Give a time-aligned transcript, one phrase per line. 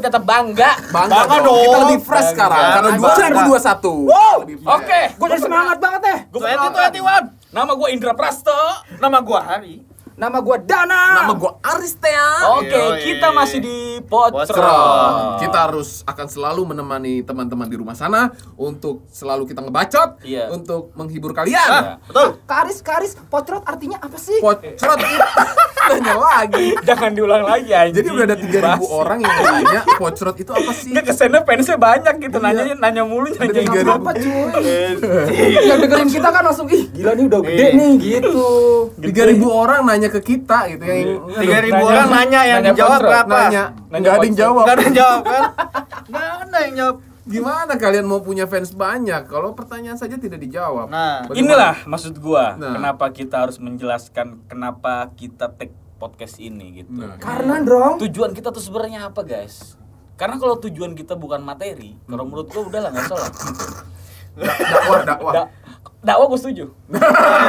[0.00, 0.70] Tapi tetap bangga.
[0.88, 1.44] Bangga, Bangga dong.
[1.44, 1.60] dong.
[1.60, 2.32] Kita lebih fresh Bangga.
[2.32, 3.26] sekarang karena Bangga.
[3.44, 4.08] 2021.
[4.08, 4.36] Wow.
[4.80, 6.18] Oke, Gue jadi semangat banget deh.
[6.32, 7.24] Gue Twenty twenty one.
[7.50, 8.56] Nama gue Indra Prasto.
[8.96, 9.74] Nama gua Hari.
[10.16, 11.02] Nama gue Dana.
[11.20, 12.28] Nama gue Aristea.
[12.54, 13.00] Oke, Yoi.
[13.02, 13.79] kita masih di
[14.10, 14.42] Potrot.
[14.44, 15.38] Serot.
[15.38, 20.50] Kita harus akan selalu menemani teman-teman di rumah sana untuk selalu kita ngebacot, Iya.
[20.50, 21.70] untuk menghibur Ah, kalian.
[22.04, 22.28] betul.
[22.42, 24.42] Karis, Karis, potrot artinya apa sih?
[24.42, 25.22] Potrot itu
[25.90, 26.74] tanya lagi.
[26.82, 27.94] Jangan diulang lagi anjing.
[27.96, 30.90] Jadi udah ada 3000 orang yang nanya pocrot itu apa sih?
[30.90, 32.44] Nggak kesannya fansnya banyak gitu Iya.
[32.44, 33.70] nanya nanya mulu nanya gitu.
[33.70, 33.94] 3000.
[33.94, 34.64] Apa cuy?
[35.60, 37.78] Yang dengerin kita kan langsung ih gila nih udah gede Iya.
[37.78, 38.48] nih gitu.
[38.98, 40.98] 3000 orang nanya ke kita gitu yang
[41.32, 43.38] Tiga ribu Nanya- orang nanya yang dijawab kontrak, berapa?
[43.40, 44.64] Nanya nggak ada yang jawab.
[44.64, 45.42] Gak ada yang jawab kan?
[46.10, 46.96] Gak ada yang jawab.
[47.20, 50.88] Gimana kalian mau punya fans banyak kalau pertanyaan saja tidak dijawab?
[50.88, 51.22] Nah.
[51.24, 51.38] Bagaimana?
[51.38, 52.74] Inilah maksud gua, Nah.
[52.74, 56.96] kenapa kita harus menjelaskan kenapa kita take podcast ini gitu.
[56.96, 57.18] Nah.
[57.18, 58.00] Karena dong.
[58.00, 59.76] Tujuan kita tuh sebenarnya apa, guys?
[60.14, 63.30] Karena kalau tujuan kita bukan materi, kalau menurut gua udahlah nggak salah.
[64.36, 65.32] Da- dakwah dakwah.
[65.32, 65.50] Da-
[66.00, 66.64] dakwah gua setuju.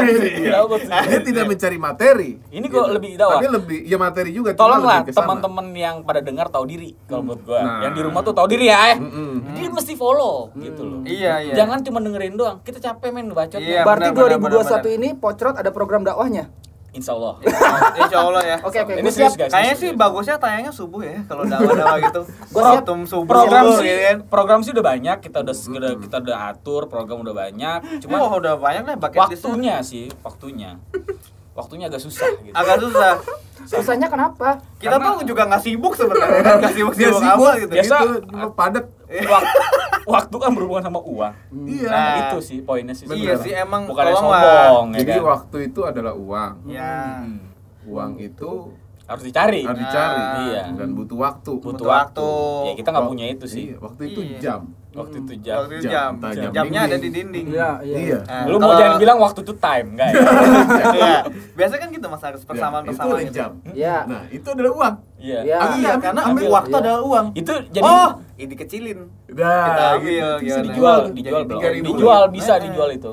[0.02, 0.61] Iya.
[0.61, 1.07] Dakwah setuju.
[1.07, 2.30] Dia tidak mencari materi.
[2.52, 3.39] Ini kok lebih dakwah.
[3.39, 4.52] Tapi lebih ya materi juga.
[4.53, 7.59] Tolonglah teman-teman yang pada dengar tahu diri kalau menurut gua.
[7.63, 7.80] Nah.
[7.88, 8.99] Yang di rumah tuh tahu diri ya.
[8.99, 9.55] Mm-mm.
[9.55, 10.99] Jadi mesti follow gitu loh.
[11.08, 11.53] Iya, iya.
[11.55, 12.58] Jangan cuma dengerin doang.
[12.61, 13.59] Kita capek main ngebacot.
[13.59, 13.81] Iya.
[13.87, 14.95] Berarti benar, 2021 benar, benar.
[14.99, 16.45] ini Pocrot ada program dakwahnya.
[16.91, 17.39] Insya Allah.
[18.03, 18.57] Insya Allah ya.
[18.59, 19.47] Oke oke, Ini gue serius guys.
[19.47, 22.21] Kayaknya ini sih bagusnya tayangnya subuh ya kalau dakwah-dakwah gitu.
[22.53, 22.83] Gua siap.
[22.83, 24.17] Waktu subuh program subuh, sih gitu kan.
[24.27, 28.27] program sih udah banyak kita udah udah kita udah atur program udah banyak Cuma cuma
[28.27, 30.71] oh, udah banyak bucket list waktunya sih waktunya
[31.52, 33.14] waktunya agak susah gitu agak susah.
[33.62, 34.58] Susahnya kenapa?
[34.76, 36.42] Kita Karena- tuh juga nggak sibuk sebenarnya.
[36.58, 37.72] Nggak Dia sibuk-sibuk sibuk apa gitu.
[37.72, 38.86] Biasa- gitu, padat.
[39.12, 39.50] Wak-
[40.08, 41.34] waktu kan berhubungan sama uang
[41.67, 41.89] Iya.
[41.92, 42.16] Nah.
[42.26, 45.23] itu sih poinnya sih Iya sih emang bukan sombong ya Jadi kan?
[45.30, 46.54] waktu itu adalah uang.
[46.66, 47.22] Ya.
[47.22, 47.38] Hmm.
[47.86, 48.72] Uang itu
[49.04, 50.64] harus dicari harus dicari Iya.
[50.72, 51.52] dan butuh waktu.
[51.54, 52.66] butuh Butuh waktu waktu.
[52.66, 54.39] ya kita nggak punya itu sih Iya, waktu itu Iya.
[54.39, 54.62] jam.
[54.92, 56.32] waktu itu jam Waktu itu Jam, jam.
[56.36, 57.45] jam Jamnya ada di dinding.
[57.50, 57.95] Iya iya.
[57.98, 58.20] Iya.
[58.22, 60.20] Nah, lu mau jangan bilang waktu itu time enggak ya
[60.92, 61.16] Iya.
[61.58, 63.38] Biasa kan gitu Mas harus Ya, persamaan-persamaan itu gitu.
[63.38, 63.52] jam.
[63.70, 63.98] Iya.
[64.06, 64.95] Nah, itu adalah uang.
[65.18, 65.56] iya Iya.
[65.56, 66.44] Ah, iya, Ambil, karena ambil.
[66.50, 66.82] waktu Iya.
[66.82, 67.26] adalah uang.
[67.33, 69.00] itu jadi oh, ini dikecilin.
[69.30, 70.28] Nah, Kita ambil, gitu.
[70.42, 70.64] gimana?
[70.66, 71.88] dijual Jadi dijual belum 3.000.
[71.88, 73.12] dijual bisa dijual itu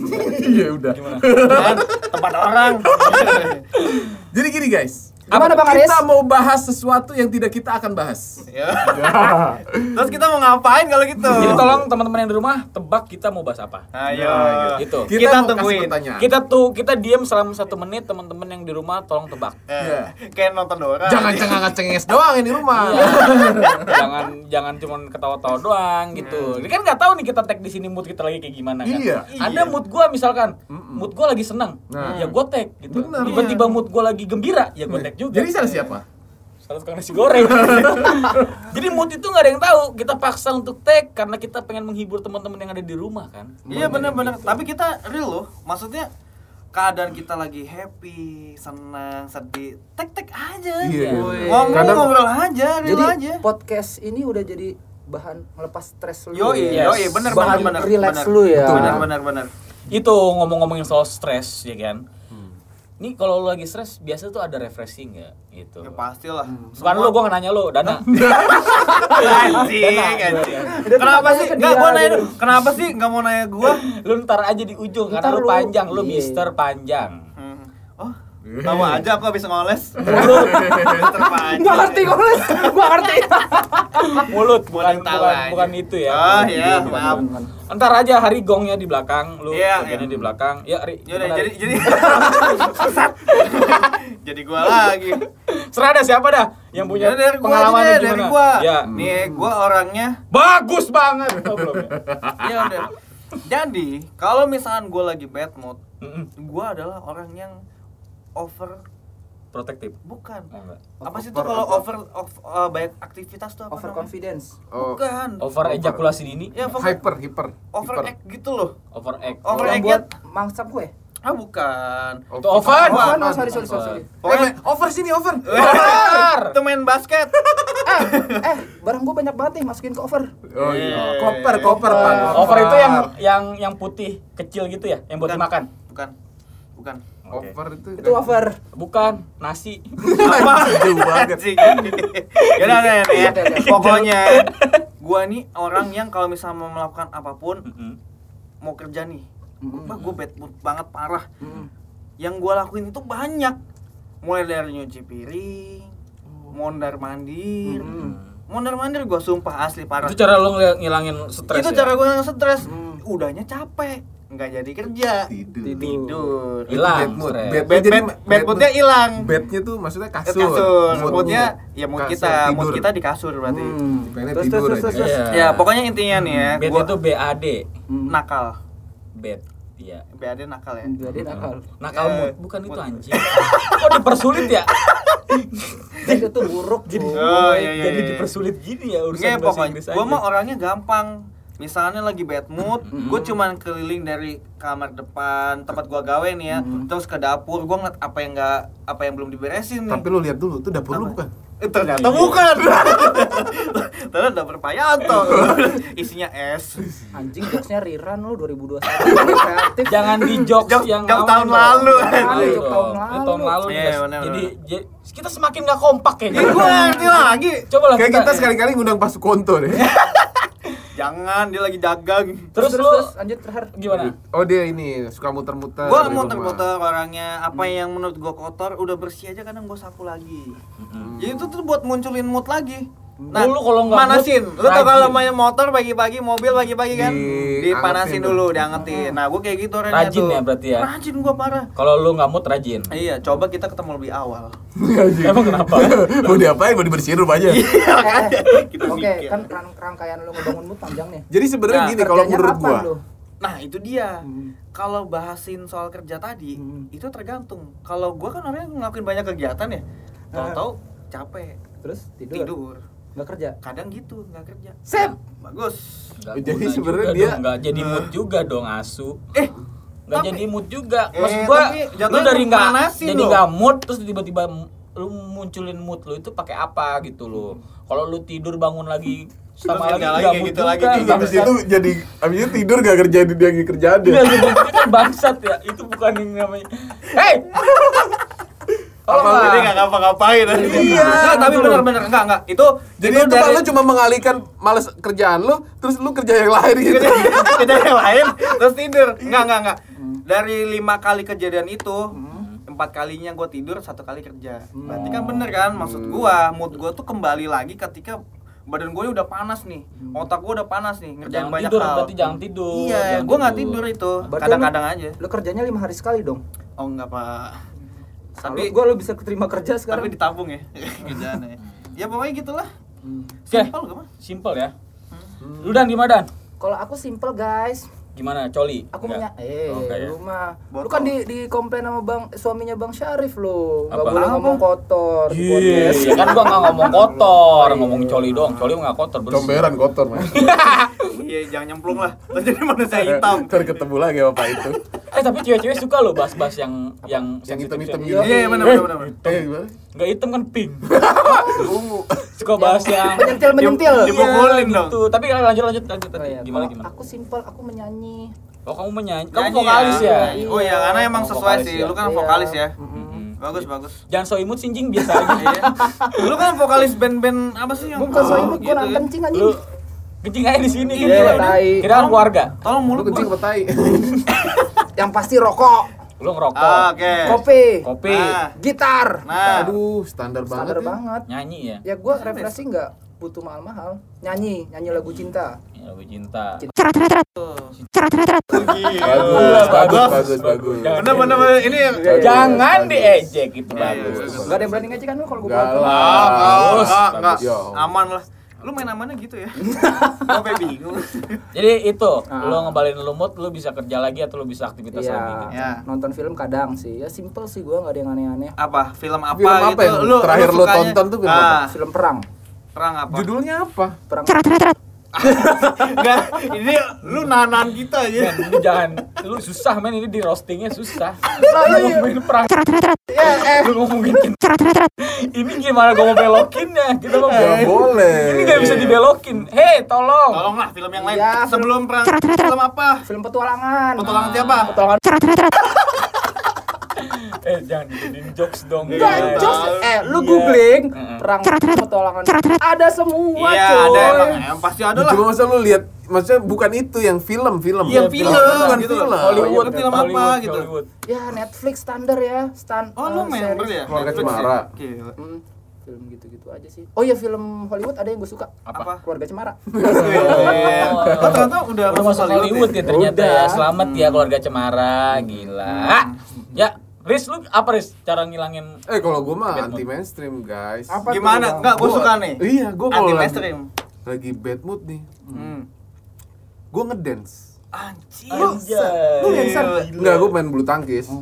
[0.52, 0.92] Iya, udah.
[0.92, 1.16] gimana
[1.48, 1.76] Kan,
[2.10, 2.72] tempat orang.
[4.34, 5.13] Jadi gini, guys.
[5.24, 5.84] Gimana Bang Aris?
[5.84, 8.44] Kita mau bahas sesuatu yang tidak kita akan bahas.
[8.46, 8.68] Ya.
[9.96, 11.24] Terus kita mau ngapain kalau gitu?
[11.24, 13.88] Jadi tolong teman-teman yang di rumah tebak kita mau bahas apa.
[13.90, 14.28] Ayo.
[14.28, 14.98] Nah, Gitu.
[15.06, 15.88] Kita, Kita kasih tungguin.
[16.18, 19.56] Kita tuh kita diam selama satu menit teman-teman yang di rumah tolong tebak.
[19.64, 21.08] Eh, kayak nonton Dora.
[21.08, 22.82] Jangan cengenges cengenges doang yang di rumah.
[22.84, 23.04] Iya.
[23.86, 26.60] jangan jangan cuma ketawa-tawa doang gitu.
[26.60, 28.92] Ini kan nggak tahu nih kita tag di sini mood kita lagi kayak gimana kan.
[28.92, 29.18] Iya.
[29.40, 32.18] Ada mood gua misalkan mood gua lagi senang, Nah.
[32.18, 33.02] ya gua tag gitu.
[33.02, 33.24] Benar.
[33.24, 35.34] Tiba-tiba mood gua lagi gembira, ya gua tag juga.
[35.36, 35.98] Jadi salah siapa?
[36.58, 37.44] Salah tukang nasi goreng.
[38.76, 39.80] Jadi mood itu nggak ada yang tahu.
[39.94, 43.52] Kita paksa untuk tag karena kita pengen menghibur teman-teman yang ada di rumah kan.
[43.64, 44.36] Iya benar-benar.
[44.36, 44.46] Gitu.
[44.46, 45.46] Tapi kita real loh.
[45.62, 46.08] Maksudnya
[46.70, 48.22] keadaan kita lagi happy,
[48.56, 50.74] senang, sedih, tek-tek aja.
[50.84, 51.10] Iya.
[51.14, 51.46] Woi.
[51.46, 53.32] Ngomong Kadang- ngobrol aja, real Jadi aja.
[53.38, 54.74] podcast ini udah jadi
[55.04, 56.34] bahan melepas stres lu.
[56.34, 56.88] Yoi, Yes.
[56.88, 57.82] yoi, bener Bahan bener bener.
[57.84, 58.26] relax bener.
[58.26, 58.66] lu ya.
[58.66, 59.46] Bener bener bener.
[59.86, 62.08] Itu ngomong-ngomongin soal stres ya kan.
[62.94, 65.82] Nih kalau lu lagi stres biasa tuh ada refreshing ya gitu.
[65.82, 66.46] Ya pastilah.
[66.46, 67.98] Bukan lu, gua nanya lu, Dana.
[69.34, 70.64] anjing, anjing.
[70.94, 71.46] Kenapa sih?
[71.50, 72.26] Enggak gua nanya dulu.
[72.38, 73.72] Kenapa sih enggak mau nanya gua?
[74.04, 75.48] lu ntar aja di ujung karena Ntar lu lu.
[75.48, 76.10] panjang, lu Iya.
[76.12, 77.10] Mister Panjang.
[78.44, 79.96] Tahu aja aku habis ngoles.
[79.96, 80.48] Mulut.
[81.64, 82.52] Gua ngerti gua ngerti.
[82.68, 83.16] Gua ngerti.
[84.28, 86.12] mulut bukan Bukan tahu bukan, itu ya.
[86.12, 87.24] Oh iya, maaf.
[87.72, 90.12] Ntar aja hari gongnya di belakang, lu Iya, bagiannya iya.
[90.12, 90.56] di belakang.
[90.68, 91.00] Ya, Ri.
[91.08, 91.74] Yaudah, jadi jadi
[92.84, 93.10] Sesat.
[94.28, 95.10] jadi gua lagi.
[95.72, 97.96] serah dah siapa dah yang punya Ya, dari gua aja pengalaman gimana?
[98.04, 98.48] dari gua.
[98.60, 98.78] Ya.
[98.84, 101.32] Nih, gua orangnya Bagus banget.
[101.42, 101.88] Oh, belum ya?
[102.44, 102.84] ya udah.
[103.48, 105.80] Jadi, kalau misalkan gua lagi bad mood,
[106.36, 107.52] gua adalah orang yang
[108.34, 108.70] over
[109.48, 109.94] Protektif.
[110.02, 110.42] bukan.
[110.44, 110.80] Oh, enggak.
[110.98, 113.98] Apa sih itu Over kalau over, of- uh, banyak aktivitas tuh apa Over namanya?
[114.02, 114.44] confidence.
[114.66, 115.30] Oh, Bukan.
[115.38, 117.46] Over ejakulasi dini, Ya, pokoknya hyper, hyper.
[117.70, 118.04] over hyper.
[118.04, 118.70] act gitu loh.
[118.90, 119.38] over act.
[119.40, 120.86] Over Yang act buat mangsa gue.
[121.20, 122.12] Ah, bukan.
[122.20, 122.90] Itu oven.
[122.90, 123.16] Oh, Oven.
[123.16, 124.02] no, sorry sorry sorry.
[124.02, 124.42] sorry.
[124.42, 125.32] Eh, over sini, over.
[125.38, 126.40] Over.
[126.50, 127.30] itu main basket.
[128.42, 130.34] Eh, barang gue banyak banget nih masukin ke over.
[130.50, 131.22] Oh iya, Eh.
[131.22, 132.14] koper, koper, Pak.
[132.34, 135.70] Over itu yang yang yang putih kecil gitu ya, yang buat dimakan.
[135.86, 136.08] Bukan.
[136.74, 136.96] Bukan.
[137.26, 137.88] Over itu.
[137.96, 138.44] Itu over.
[138.70, 139.80] Bukan nasi.
[139.80, 141.28] apa Jauh banget.
[141.34, 141.56] Anjing.
[142.56, 143.30] Yaudah, udah, ya.
[143.64, 144.20] Pokoknya
[144.98, 147.92] gua nih orang yang kalau misalnya mau melakukan apa pun Mm-mm.
[148.58, 149.20] mau kerja nih
[149.60, 149.84] Mm-mm.
[149.84, 151.68] wah gue bad mood banget parah Mm.
[152.16, 153.52] yang gua lakuin itu banyak
[154.20, 155.84] mulai dari nyuci piring
[156.50, 158.16] mondar mandir Mm.
[158.46, 161.60] mondar mandir gua sumpah asli parah Itu cara lo ngil- ngilangin stres.
[161.60, 161.76] itu ya?
[161.76, 162.96] cara gue stres Hmm.
[163.02, 165.64] udahnya capek nggak jadi kerja Tidur.
[165.76, 167.32] tidur Hilang Bad mood.
[167.34, 170.34] Bad bad bad, bad moodnya hilang Bednya tuh maksudnya kasur.
[170.34, 172.74] kasur Moodnya moodnya ya mood kasur, kita mood tidur.
[172.74, 174.00] kita di kasur berarti Hmm.
[174.10, 175.10] Terus, tidur terus, terus, terus.
[175.10, 175.24] Iya.
[175.30, 177.44] ya pokoknya intinya nih ya Bed gua itu BAD.
[177.84, 178.06] Mm.
[178.08, 178.46] nakal
[179.14, 179.40] Bed.
[179.74, 179.98] Iya.
[180.12, 181.50] BAD nakal ya Jadi nakal.
[181.78, 182.80] Nakal Eh, mood, bukan itu mood.
[182.80, 183.12] anjing.
[183.76, 184.62] Kok dipersulit ya?
[186.04, 186.82] Jadi itu buruk.
[186.84, 187.06] Jadi.
[187.06, 188.08] Oh, iya, iya, jadi iya.
[188.10, 190.04] dipersulit gini ya urusan bahasa pokoknya Inggris gua aja.
[190.06, 191.06] mah orangnya gampang
[191.56, 196.58] misalnya lagi bad mood gue cuman keliling dari kamar depan tempat gua gawe nih ya
[196.84, 200.18] terus ke dapur gua ngeliat apa yang nggak apa yang belum diberesin nih Tapi lu
[200.18, 201.10] lihat dulu, tuh dapur lu Apa?
[201.14, 201.28] bukan?
[201.56, 202.54] Eh, ternyata bukan
[204.10, 205.20] ternyata dapur Payanto
[206.00, 206.74] isinya es
[207.12, 208.82] Anjing jokesnya Riran lu 2021.
[208.82, 209.84] Kreatif.
[209.94, 211.94] Jangan di jokes Jok- yang jok tahun lalu.
[211.94, 213.22] Tahun Jok tahun lalu.
[213.22, 214.42] tahun lalu Iya, benar, jadi,
[215.06, 216.50] kita semakin gak kompak ya kayaknya.
[216.50, 219.70] gue ngerti lagi Coba lah Kayak kita sekali-kali ngundang Pak Sukonto deh.
[221.04, 223.64] Jangan dia lagi dagang Terus, terus, lu terus lanjut terakhir.
[223.76, 224.02] gimana?
[224.32, 225.86] Oh dia ini suka muter-muter.
[225.86, 230.02] gue di muter-muter orangnya apa yang menurut gue kotor udah bersih aja kadang gue sapu
[230.02, 230.48] lagi
[231.20, 234.42] jadi itu tuh buat munculin mood lagi Nah, Lu kalau nggak manasin.
[234.42, 238.58] Lu tau kalau main motor pagi-pagi, mobil pagi-pagi kan, Di- dipanasin dulu, tuh.
[238.58, 239.14] diangetin.
[239.14, 240.28] Nah, gue kayak gitu orangnya Rajin tuh.
[240.28, 240.80] ya berarti ya?
[240.82, 241.64] Rajin gua parah.
[241.70, 242.82] Kalau lu nggak mood rajin.
[242.90, 244.50] Iya, coba kita ketemu lebih awal.
[245.24, 245.74] Emang kenapa?
[246.26, 246.74] mau diapain?
[246.74, 247.54] Mau dibersihin rumahnya?
[248.66, 249.30] Kita Oke, mikir.
[249.30, 251.22] kan rang- rangkaian lu ngebangun mood panjang nih.
[251.28, 252.78] Jadi sebenarnya Nah, gini kalau menurut gua.
[252.82, 252.94] lu?
[253.36, 254.18] Nah, itu dia.
[254.20, 254.58] Hmm.
[254.70, 256.90] Kalau bahasin soal kerja tadi, Hmm.
[256.90, 257.78] itu tergantung.
[257.80, 259.82] Kalau gua kan orangnya ngelakuin banyak kegiatan ya.
[260.28, 260.70] Tahu-tahu
[261.08, 262.36] capek, Terus tidur.
[262.42, 262.76] tidur.
[263.14, 263.48] Nggak kerja.
[263.58, 264.70] Kadang gitu, nggak kerja.
[264.80, 265.10] Sip.
[265.40, 265.76] Bagus.
[266.18, 269.18] Nggak Jadi sebenarnya dia- nggak jadi mood juga dong asu.
[269.32, 269.48] Eh,
[270.04, 271.02] Nggak jadi mood juga.
[271.10, 271.62] Eh, Maksud gua
[272.04, 274.42] lu dari nggak jadi nggak mood terus tiba-tiba
[274.94, 277.56] lu munculin mood lu itu pakai apa gitu loh.
[277.84, 280.66] Kalau lu tidur bangun lagi sama lagi kerja nggak kayak mood gitu juga.
[280.66, 281.12] lagi, gitu.
[281.14, 282.96] Habis itu jadi habis itu tidur gak
[283.30, 284.22] dia lagi kerjaan Iya, dia.
[284.26, 284.46] gitu.
[284.50, 285.56] itu kan bangsat ya.
[285.62, 286.66] Itu bukan yang namanya.
[287.14, 287.34] Hei.
[289.04, 289.42] Apa, lah.
[289.44, 290.46] Jadi nggak ngapa-ngapain.
[290.48, 292.40] Iya, Nggak, tapi benar-benar enggak enggak.
[292.48, 292.66] Itu
[292.96, 296.76] Jadi itu itu mah lu cuma mengalihkan males kerjaan lu, terus lu kerja yang lain
[296.80, 296.98] gitu.
[297.04, 297.12] kerja,
[297.60, 298.24] kerja yang lain
[298.56, 299.08] terus tidur.
[299.20, 299.78] Enggak enggak enggak
[300.24, 301.96] dari lima kali kejadian itu
[302.64, 304.64] empat kalinya gue tidur satu kali kerja.
[304.72, 308.24] Berarti kan bener kan maksud gua mood gua tuh kembali lagi ketika
[308.64, 309.84] badan gue udah panas nih
[310.16, 311.94] otak gue udah panas nih ngerjain Jangan banyak tidur, hal.
[312.00, 312.72] berarti jangan tidur.
[312.88, 313.84] iya gue nggak tidur.
[313.84, 314.12] itu.
[314.32, 315.08] Kadang-kadang aja.
[315.20, 316.40] Lu kerjanya lima hari sekali dong.
[316.74, 317.73] oh enggak pak
[318.34, 320.04] Tapi tapi gua lu bisa keterima kerja tapi sekarang.
[320.06, 320.60] ditabung ya
[321.06, 321.56] kerjaannya
[321.94, 322.68] ya pokoknya gitulah
[323.00, 323.20] Hmm.
[323.44, 324.68] Simpel gak mah Simple ya.
[325.60, 326.24] Lu dan gimana dan?
[326.54, 327.84] Kalau aku simple guys.
[328.10, 328.88] Gimana coli?
[328.88, 330.08] Aku punya eh Oh, enggak ya?
[330.08, 330.88] lu mah lu Botol.
[330.88, 333.86] kan di di komplain sama Bang suaminya Bang Syarif lu.
[333.86, 334.08] Enggak Apa?
[334.08, 334.32] boleh Apa?
[334.32, 336.00] ngomong kotor di Iya, podcast.
[336.00, 338.52] ya kan gua nggak ngomong kotor, ngomong coli doang.
[338.54, 339.36] Coli nggak kotor bersih.
[339.36, 340.24] Comberan kotor mas.
[341.28, 344.70] iya jangan nyemplung lah Lo jadi manusia hitam Ntar ketemu lagi sama Pak itu.
[345.14, 346.72] Eh tapi cewek-cewek suka loh bahas-bahas yang
[347.04, 348.18] yang Yang hitam-hitam gitu.
[348.18, 348.76] iya iya, benar Eh.
[348.76, 349.66] benar benar Eh gimana?
[349.94, 350.70] Nggak hitam kan pink.
[351.64, 351.98] Ungu.
[352.34, 353.94] Suka bahas yang Menyentil menyentil.
[353.96, 354.88] Di- dipukulin Iya, dong.
[354.88, 355.00] gitu.
[355.06, 356.28] Tapi lanjut lanjut lanjut Oh, tadi.
[356.28, 356.40] iya.
[356.42, 356.86] Gimana gimana?
[356.90, 358.34] Aku simple, aku menyanyi.
[358.64, 360.32] Oh kamu menyanyi, kamu vokalis ya?
[360.32, 360.46] Iya.
[360.48, 361.76] Oh iya, karena emang sesuai sih.
[361.76, 361.84] ya?
[361.84, 362.16] Lu kan Iya.
[362.16, 362.68] vokalis ya.
[363.36, 363.92] Bagus, bagus.
[364.08, 365.34] Jangan so imut sinjing biasa aja.
[365.44, 365.62] Iya.
[366.24, 368.96] Lu kan vokalis band-band apa sih yang Bukan Oh, imut, gitu gua nang ya?
[368.98, 369.42] kencing anjing.
[369.42, 369.50] Lu
[370.24, 371.38] kencing aja di sini Iya,
[371.76, 371.86] gitu.
[371.86, 372.42] kan keluarga.
[372.58, 373.38] Tolong Lu mulut kencing gua.
[374.94, 375.82] Yang pasti rokok,
[376.22, 377.14] Lu ngerokok, Ah, Oke.
[377.28, 379.26] kopi, kopi, Nah, gitar.
[379.26, 379.66] nah.
[379.66, 380.56] Aduh, standar banget.
[380.70, 380.84] Standar ya.
[380.86, 381.22] banget.
[381.26, 381.78] nyanyi ya.
[381.84, 383.98] Ya gua refreshing nggak butuh mahal-mahal.
[384.22, 385.58] Nyanyi, nyanyi lagu cinta.
[385.74, 386.56] Lagu cinta.
[388.54, 390.76] Bagus, bagus, bagus, bagus.
[390.80, 391.02] Jangan.
[391.02, 391.58] Bener bener bener.
[391.60, 391.78] ini
[392.22, 394.16] Jangan diejek itu Iya, iya, bagus.
[394.16, 394.46] bagus.
[394.46, 397.36] Gak ada yang berani ngecek kan lu kalau Bagus, enggak, enggak.
[397.42, 397.58] Ya.
[397.76, 398.24] Aman lah.
[398.64, 399.52] Lu main amannya gitu ya.
[400.26, 400.96] Sampai bingung.
[401.52, 402.48] Jadi itu, Ah.
[402.48, 405.46] lu ngebalin lumut, lu bisa kerja lagi atau lu bisa aktivitas Iya, lagi gitu.
[405.52, 405.70] Ya.
[405.84, 406.96] nonton film kadang sih.
[406.96, 408.50] Ya simple sih gua nggak ada yang aneh-aneh.
[408.54, 408.96] Apa?
[408.96, 409.84] Film apa Film apa gitu?
[409.84, 411.44] yang terakhir lu sukanya- tonton tuh film apa?
[411.46, 412.18] Ah, Film perang.
[412.72, 413.14] Perang apa?
[413.14, 413.86] Judulnya apa?
[414.02, 414.24] Perang.
[415.14, 416.20] Enggak,
[416.58, 418.34] ini lu nahan kita aja.
[418.44, 418.90] Lu jangan,
[419.24, 421.16] lu susah men ini di roastingnya susah.
[421.16, 421.96] Lah, Lu iya.
[421.96, 422.44] ngomongin perang,
[423.08, 423.60] Ya, eh.
[423.64, 424.12] lu ngomongin.
[425.32, 427.00] Ini gimana gua mau belokinnya?
[427.00, 428.36] Kita mau Gak boleh.
[428.36, 429.48] Ini gak bisa dibelokin.
[429.48, 430.30] Hei, tolong.
[430.30, 431.16] Tolonglah film yang lain.
[431.16, 432.88] Ya, Sebelum perang film apa?
[433.02, 433.96] Film petualangan.
[433.96, 434.56] Petualangan siapa?
[434.70, 434.98] Petualangan
[437.50, 438.86] eh jangan dijadiin jokes dong.
[438.88, 439.40] Enggak, guys.
[439.40, 440.26] just eh lu Iya.
[440.26, 440.82] googling
[441.18, 441.40] perang
[441.76, 442.22] petualangan
[442.56, 445.12] ada semua Iya, ada emang, em, pasti ada lah.
[445.12, 447.86] Cuma masa lu lihat maksudnya bukan itu yang film, film.
[447.88, 449.08] Iya, film, Bukan gitu film.
[449.10, 450.58] Hollywood, Film apa Hollywood, gitu.
[450.58, 450.84] Hollywood.
[451.04, 452.92] Ya Netflix standar ya, stand.
[452.94, 453.72] Oh, lu eh, member series.
[453.72, 453.84] ya?
[453.84, 454.16] Keluarga ya?
[454.16, 454.58] Cemara.
[455.14, 455.38] Hmm,
[455.84, 456.84] film gitu-gitu aja sih.
[456.92, 458.48] Oh iya film Hollywood ada yang gue suka.
[458.64, 459.00] Apa?
[459.00, 459.52] Keluarga Cemara.
[460.84, 463.34] Oh, ternyata udah Udah masuk Hollywood ya ternyata Udah.
[463.34, 463.44] ya.
[463.50, 465.76] Selamat ya keluarga Cemara, gila.
[466.54, 466.68] Ya,
[467.04, 470.88] Riz lu apa Riz cara ngilangin Eh kalau gue mah anti mainstream guys.
[470.88, 471.60] Apa Gimana?
[471.60, 472.34] Enggak, gue Gua- suka nih.
[472.38, 473.58] Iya, gue kalau Anti lagi, mainstream.
[474.02, 475.60] lagi bad mood nih, Hmm.
[476.70, 477.60] gue ngedance.
[477.70, 478.30] Anjir.
[479.20, 479.64] Lu dancer?
[479.90, 481.06] Enggak, gue main bulu tangkis.